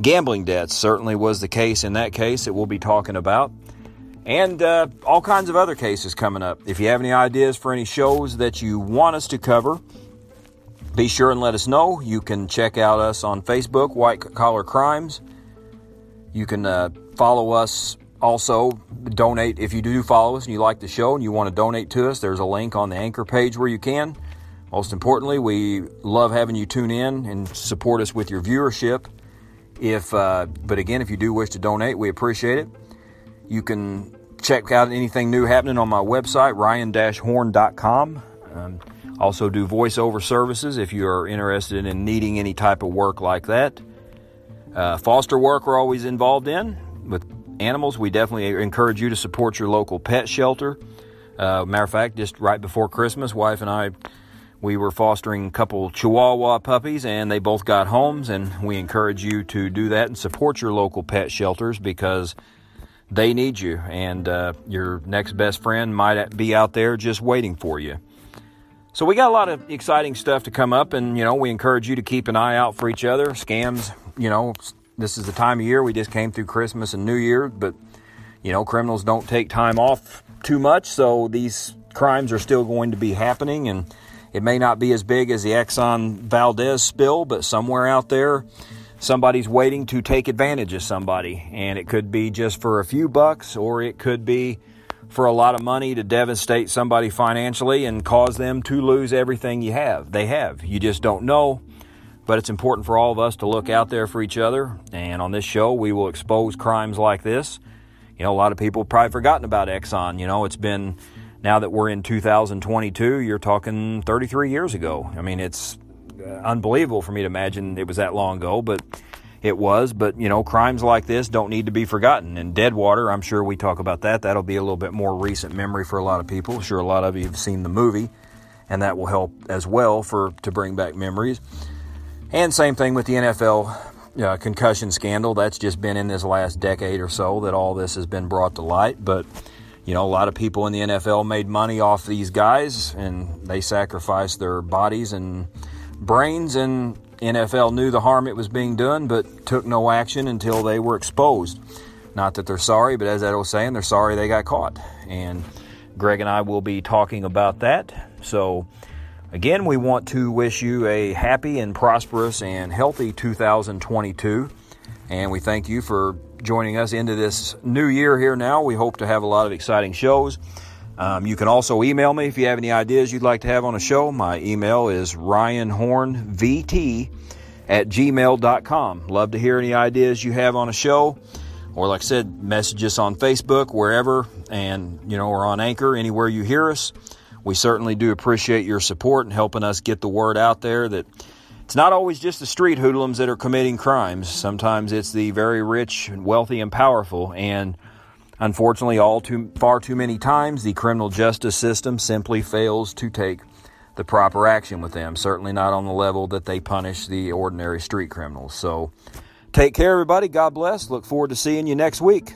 Gambling 0.00 0.44
debts 0.44 0.74
certainly 0.74 1.16
was 1.16 1.40
the 1.40 1.48
case 1.48 1.82
in 1.82 1.94
that 1.94 2.12
case 2.12 2.44
that 2.44 2.52
we'll 2.52 2.66
be 2.66 2.78
talking 2.78 3.16
about. 3.16 3.50
And 4.26 4.60
uh, 4.60 4.88
all 5.04 5.22
kinds 5.22 5.48
of 5.48 5.56
other 5.56 5.74
cases 5.74 6.14
coming 6.14 6.42
up. 6.42 6.60
If 6.66 6.80
you 6.80 6.88
have 6.88 7.00
any 7.00 7.12
ideas 7.12 7.56
for 7.56 7.72
any 7.72 7.84
shows 7.84 8.38
that 8.38 8.60
you 8.60 8.78
want 8.78 9.16
us 9.16 9.28
to 9.28 9.38
cover, 9.38 9.80
be 10.94 11.08
sure 11.08 11.30
and 11.30 11.40
let 11.40 11.54
us 11.54 11.66
know. 11.66 12.00
You 12.00 12.20
can 12.20 12.48
check 12.48 12.76
out 12.76 12.98
us 12.98 13.24
on 13.24 13.40
Facebook, 13.40 13.94
White 13.94 14.20
Collar 14.34 14.64
Crimes. 14.64 15.20
You 16.34 16.44
can 16.44 16.66
uh, 16.66 16.90
follow 17.16 17.52
us 17.52 17.96
also, 18.20 18.72
donate 19.10 19.58
if 19.58 19.72
you 19.72 19.82
do 19.82 20.02
follow 20.02 20.36
us 20.36 20.44
and 20.44 20.52
you 20.52 20.58
like 20.58 20.80
the 20.80 20.88
show 20.88 21.14
and 21.14 21.22
you 21.22 21.32
want 21.32 21.48
to 21.48 21.54
donate 21.54 21.90
to 21.90 22.08
us. 22.08 22.20
There's 22.20 22.38
a 22.38 22.44
link 22.44 22.74
on 22.74 22.88
the 22.88 22.96
anchor 22.96 23.24
page 23.24 23.56
where 23.56 23.68
you 23.68 23.78
can. 23.78 24.16
Most 24.72 24.92
importantly, 24.92 25.38
we 25.38 25.82
love 26.02 26.32
having 26.32 26.56
you 26.56 26.66
tune 26.66 26.90
in 26.90 27.26
and 27.26 27.48
support 27.48 28.00
us 28.00 28.14
with 28.14 28.30
your 28.30 28.42
viewership. 28.42 29.06
If, 29.80 30.12
uh, 30.12 30.46
but 30.46 30.78
again, 30.78 31.02
if 31.02 31.10
you 31.10 31.16
do 31.16 31.32
wish 31.32 31.50
to 31.50 31.58
donate, 31.58 31.98
we 31.98 32.08
appreciate 32.08 32.58
it. 32.58 32.68
You 33.48 33.62
can 33.62 34.16
check 34.42 34.70
out 34.72 34.90
anything 34.90 35.30
new 35.30 35.44
happening 35.44 35.78
on 35.78 35.88
my 35.88 36.00
website, 36.00 36.56
ryan-horn.com. 36.56 38.22
Um, 38.54 38.80
also 39.18 39.48
do 39.48 39.66
voiceover 39.66 40.22
services 40.22 40.78
if 40.78 40.92
you 40.92 41.06
are 41.06 41.26
interested 41.28 41.86
in 41.86 42.04
needing 42.04 42.38
any 42.38 42.54
type 42.54 42.82
of 42.82 42.92
work 42.92 43.20
like 43.20 43.46
that. 43.46 43.80
Uh, 44.74 44.98
foster 44.98 45.38
work 45.38 45.66
we're 45.66 45.78
always 45.78 46.04
involved 46.04 46.48
in 46.48 46.76
with 47.08 47.24
animals. 47.60 47.98
We 47.98 48.10
definitely 48.10 48.62
encourage 48.62 49.00
you 49.00 49.08
to 49.10 49.16
support 49.16 49.58
your 49.58 49.68
local 49.68 49.98
pet 49.98 50.28
shelter. 50.28 50.78
Uh, 51.38 51.64
matter 51.64 51.84
of 51.84 51.90
fact, 51.90 52.16
just 52.16 52.40
right 52.40 52.60
before 52.60 52.88
Christmas, 52.88 53.34
wife 53.34 53.60
and 53.60 53.70
I 53.70 53.90
we 54.60 54.76
were 54.76 54.90
fostering 54.90 55.46
a 55.46 55.50
couple 55.50 55.90
Chihuahua 55.90 56.58
puppies, 56.60 57.04
and 57.04 57.30
they 57.30 57.38
both 57.38 57.64
got 57.64 57.86
homes. 57.86 58.28
And 58.28 58.62
we 58.62 58.78
encourage 58.78 59.22
you 59.22 59.44
to 59.44 59.70
do 59.70 59.90
that 59.90 60.08
and 60.08 60.16
support 60.16 60.60
your 60.60 60.72
local 60.72 61.02
pet 61.02 61.30
shelters 61.30 61.78
because 61.78 62.34
they 63.10 63.34
need 63.34 63.60
you, 63.60 63.76
and 63.88 64.28
uh, 64.28 64.54
your 64.66 65.00
next 65.06 65.36
best 65.36 65.62
friend 65.62 65.94
might 65.94 66.36
be 66.36 66.54
out 66.54 66.72
there 66.72 66.96
just 66.96 67.20
waiting 67.20 67.54
for 67.54 67.78
you. 67.78 67.98
So 68.92 69.04
we 69.04 69.14
got 69.14 69.28
a 69.28 69.32
lot 69.32 69.48
of 69.48 69.70
exciting 69.70 70.14
stuff 70.14 70.44
to 70.44 70.50
come 70.50 70.72
up, 70.72 70.92
and 70.92 71.16
you 71.16 71.24
know 71.24 71.34
we 71.34 71.50
encourage 71.50 71.88
you 71.88 71.96
to 71.96 72.02
keep 72.02 72.28
an 72.28 72.36
eye 72.36 72.56
out 72.56 72.74
for 72.74 72.88
each 72.88 73.04
other. 73.04 73.26
Scams, 73.28 73.92
you 74.16 74.30
know, 74.30 74.54
this 74.98 75.18
is 75.18 75.26
the 75.26 75.32
time 75.32 75.60
of 75.60 75.66
year 75.66 75.82
we 75.82 75.92
just 75.92 76.10
came 76.10 76.32
through 76.32 76.46
Christmas 76.46 76.94
and 76.94 77.04
New 77.04 77.14
Year, 77.14 77.48
but 77.48 77.74
you 78.42 78.52
know 78.52 78.64
criminals 78.64 79.04
don't 79.04 79.28
take 79.28 79.48
time 79.48 79.78
off 79.78 80.22
too 80.42 80.58
much, 80.58 80.86
so 80.86 81.28
these 81.28 81.74
crimes 81.94 82.32
are 82.32 82.38
still 82.38 82.64
going 82.64 82.90
to 82.90 82.96
be 82.96 83.12
happening 83.12 83.68
and 83.68 83.92
it 84.36 84.42
may 84.42 84.58
not 84.58 84.78
be 84.78 84.92
as 84.92 85.02
big 85.02 85.30
as 85.30 85.42
the 85.42 85.52
Exxon 85.52 86.18
Valdez 86.18 86.82
spill, 86.82 87.24
but 87.24 87.42
somewhere 87.42 87.86
out 87.86 88.10
there, 88.10 88.44
somebody's 88.98 89.48
waiting 89.48 89.86
to 89.86 90.02
take 90.02 90.28
advantage 90.28 90.74
of 90.74 90.82
somebody. 90.82 91.48
And 91.52 91.78
it 91.78 91.88
could 91.88 92.10
be 92.10 92.30
just 92.30 92.60
for 92.60 92.78
a 92.78 92.84
few 92.84 93.08
bucks, 93.08 93.56
or 93.56 93.80
it 93.80 93.98
could 93.98 94.26
be 94.26 94.58
for 95.08 95.24
a 95.24 95.32
lot 95.32 95.54
of 95.54 95.62
money 95.62 95.94
to 95.94 96.04
devastate 96.04 96.68
somebody 96.68 97.08
financially 97.08 97.86
and 97.86 98.04
cause 98.04 98.36
them 98.36 98.62
to 98.64 98.82
lose 98.82 99.12
everything 99.12 99.62
you 99.62 99.72
have. 99.72 100.12
They 100.12 100.26
have. 100.26 100.62
You 100.62 100.80
just 100.80 101.00
don't 101.00 101.22
know. 101.22 101.62
But 102.26 102.38
it's 102.38 102.50
important 102.50 102.86
for 102.86 102.98
all 102.98 103.12
of 103.12 103.18
us 103.18 103.36
to 103.36 103.48
look 103.48 103.70
out 103.70 103.88
there 103.88 104.06
for 104.06 104.20
each 104.20 104.36
other. 104.36 104.78
And 104.92 105.22
on 105.22 105.30
this 105.30 105.44
show, 105.44 105.72
we 105.72 105.92
will 105.92 106.08
expose 106.08 106.56
crimes 106.56 106.98
like 106.98 107.22
this. 107.22 107.60
You 108.18 108.24
know, 108.24 108.32
a 108.32 108.36
lot 108.36 108.52
of 108.52 108.58
people 108.58 108.82
have 108.82 108.88
probably 108.88 109.12
forgotten 109.12 109.44
about 109.44 109.68
Exxon. 109.68 110.18
You 110.18 110.26
know, 110.26 110.44
it's 110.44 110.56
been 110.56 110.96
now 111.42 111.60
that 111.60 111.70
we're 111.70 111.88
in 111.88 112.02
2022, 112.02 113.20
you're 113.20 113.38
talking 113.38 114.02
33 114.02 114.50
years 114.50 114.74
ago. 114.74 115.08
I 115.16 115.22
mean, 115.22 115.38
it's 115.38 115.78
uh, 116.20 116.30
unbelievable 116.30 117.02
for 117.02 117.12
me 117.12 117.22
to 117.22 117.26
imagine 117.26 117.78
it 117.78 117.86
was 117.86 117.98
that 117.98 118.14
long 118.14 118.38
ago, 118.38 118.62
but 118.62 118.82
it 119.42 119.56
was. 119.56 119.92
But, 119.92 120.18
you 120.18 120.28
know, 120.28 120.42
crimes 120.42 120.82
like 120.82 121.06
this 121.06 121.28
don't 121.28 121.50
need 121.50 121.66
to 121.66 121.72
be 121.72 121.84
forgotten. 121.84 122.36
And 122.38 122.54
Deadwater, 122.54 123.12
I'm 123.12 123.20
sure 123.20 123.44
we 123.44 123.56
talk 123.56 123.78
about 123.78 124.00
that. 124.00 124.22
That'll 124.22 124.42
be 124.42 124.56
a 124.56 124.62
little 124.62 124.76
bit 124.76 124.92
more 124.92 125.14
recent 125.14 125.54
memory 125.54 125.84
for 125.84 125.98
a 125.98 126.04
lot 126.04 126.18
of 126.18 126.26
people. 126.26 126.56
I'm 126.56 126.62
sure 126.62 126.78
a 126.78 126.86
lot 126.86 127.04
of 127.04 127.16
you 127.16 127.24
have 127.26 127.38
seen 127.38 127.62
the 127.62 127.68
movie, 127.68 128.10
and 128.68 128.82
that 128.82 128.96
will 128.98 129.06
help 129.06 129.32
as 129.48 129.66
well 129.66 130.02
for 130.02 130.32
to 130.42 130.50
bring 130.50 130.74
back 130.74 130.96
memories. 130.96 131.40
And 132.32 132.52
same 132.52 132.74
thing 132.74 132.94
with 132.94 133.06
the 133.06 133.14
NFL 133.14 133.76
uh, 134.20 134.36
concussion 134.36 134.90
scandal. 134.90 135.34
That's 135.34 135.58
just 135.58 135.80
been 135.80 135.96
in 135.96 136.08
this 136.08 136.24
last 136.24 136.58
decade 136.58 137.00
or 137.00 137.08
so 137.08 137.40
that 137.40 137.54
all 137.54 137.74
this 137.74 137.94
has 137.94 138.06
been 138.06 138.28
brought 138.28 138.56
to 138.56 138.62
light. 138.62 139.04
But 139.04 139.26
you 139.84 139.94
know, 139.94 140.04
a 140.04 140.08
lot 140.08 140.26
of 140.26 140.34
people 140.34 140.66
in 140.66 140.72
the 140.72 140.80
NFL 140.80 141.26
made 141.26 141.46
money 141.46 141.78
off 141.78 142.04
these 142.04 142.30
guys 142.30 142.92
and 142.94 143.46
they 143.46 143.60
sacrificed 143.60 144.40
their 144.40 144.60
bodies 144.60 145.12
and 145.12 145.46
brains 145.94 146.56
and 146.56 146.98
NFL 147.18 147.72
knew 147.72 147.92
the 147.92 148.00
harm 148.00 148.26
it 148.26 148.34
was 148.34 148.48
being 148.48 148.74
done 148.74 149.06
but 149.06 149.46
took 149.46 149.64
no 149.64 149.90
action 149.90 150.26
until 150.26 150.64
they 150.64 150.80
were 150.80 150.96
exposed. 150.96 151.60
Not 152.16 152.34
that 152.34 152.46
they're 152.46 152.58
sorry, 152.58 152.96
but 152.96 153.06
as 153.06 153.22
I 153.22 153.32
was 153.34 153.48
saying, 153.48 153.74
they're 153.74 153.82
sorry 153.82 154.16
they 154.16 154.26
got 154.26 154.44
caught. 154.44 154.78
And 155.06 155.44
Greg 155.96 156.20
and 156.20 156.28
I 156.28 156.40
will 156.40 156.60
be 156.60 156.82
talking 156.82 157.24
about 157.24 157.60
that. 157.60 158.10
So 158.22 158.66
again, 159.36 159.66
we 159.66 159.76
want 159.76 160.08
to 160.08 160.30
wish 160.30 160.62
you 160.62 160.86
a 160.86 161.12
happy 161.12 161.58
and 161.58 161.74
prosperous 161.74 162.40
and 162.40 162.72
healthy 162.72 163.12
2022. 163.12 164.48
And 165.10 165.30
we 165.30 165.40
thank 165.40 165.68
you 165.68 165.82
for 165.82 166.16
joining 166.42 166.78
us 166.78 166.94
into 166.94 167.16
this 167.16 167.54
new 167.62 167.84
year 167.84 168.18
here 168.18 168.34
now. 168.34 168.62
We 168.62 168.74
hope 168.74 168.96
to 168.96 169.06
have 169.06 169.22
a 169.22 169.26
lot 169.26 169.44
of 169.44 169.52
exciting 169.52 169.92
shows. 169.92 170.38
Um, 170.96 171.26
you 171.26 171.36
can 171.36 171.48
also 171.48 171.82
email 171.82 172.14
me 172.14 172.28
if 172.28 172.38
you 172.38 172.46
have 172.46 172.56
any 172.56 172.72
ideas 172.72 173.12
you'd 173.12 173.20
like 173.20 173.42
to 173.42 173.48
have 173.48 173.66
on 173.66 173.74
a 173.74 173.78
show. 173.78 174.10
My 174.10 174.40
email 174.40 174.88
is 174.88 175.14
ryanhornvt 175.14 177.10
at 177.68 177.90
gmail.com. 177.90 179.06
Love 179.08 179.32
to 179.32 179.38
hear 179.38 179.58
any 179.58 179.74
ideas 179.74 180.24
you 180.24 180.32
have 180.32 180.56
on 180.56 180.70
a 180.70 180.72
show. 180.72 181.18
Or, 181.74 181.88
like 181.88 182.00
I 182.00 182.04
said, 182.04 182.42
message 182.42 182.82
us 182.84 182.98
on 182.98 183.16
Facebook, 183.16 183.74
wherever, 183.74 184.26
and, 184.50 184.98
you 185.12 185.18
know, 185.18 185.28
or 185.28 185.44
on 185.44 185.60
Anchor, 185.60 185.94
anywhere 185.94 186.26
you 186.26 186.42
hear 186.42 186.70
us. 186.70 186.94
We 187.46 187.54
certainly 187.54 187.94
do 187.94 188.10
appreciate 188.10 188.66
your 188.66 188.80
support 188.80 189.24
and 189.24 189.32
helping 189.32 189.62
us 189.62 189.80
get 189.80 190.00
the 190.00 190.08
word 190.08 190.36
out 190.36 190.62
there 190.62 190.88
that 190.88 191.06
it's 191.62 191.76
not 191.76 191.92
always 191.92 192.18
just 192.18 192.40
the 192.40 192.46
street 192.46 192.76
hoodlums 192.76 193.18
that 193.18 193.28
are 193.28 193.36
committing 193.36 193.76
crimes. 193.76 194.28
Sometimes 194.28 194.90
it's 194.90 195.12
the 195.12 195.30
very 195.30 195.62
rich 195.62 196.08
and 196.08 196.24
wealthy 196.24 196.58
and 196.58 196.72
powerful. 196.72 197.32
And 197.36 197.76
unfortunately, 198.40 198.98
all 198.98 199.20
too 199.20 199.52
far 199.58 199.78
too 199.78 199.94
many 199.94 200.18
times, 200.18 200.64
the 200.64 200.72
criminal 200.72 201.08
justice 201.08 201.54
system 201.54 202.00
simply 202.00 202.42
fails 202.42 202.92
to 202.94 203.10
take 203.10 203.42
the 203.94 204.02
proper 204.02 204.48
action 204.48 204.80
with 204.80 204.90
them. 204.90 205.14
Certainly 205.14 205.52
not 205.52 205.72
on 205.72 205.84
the 205.84 205.92
level 205.92 206.26
that 206.26 206.46
they 206.46 206.58
punish 206.58 207.06
the 207.06 207.30
ordinary 207.30 207.80
street 207.80 208.10
criminals. 208.10 208.54
So 208.54 208.90
take 209.52 209.72
care, 209.72 209.92
everybody. 209.92 210.26
God 210.26 210.52
bless. 210.52 210.90
Look 210.90 211.04
forward 211.04 211.28
to 211.28 211.36
seeing 211.36 211.68
you 211.68 211.76
next 211.76 212.00
week. 212.00 212.34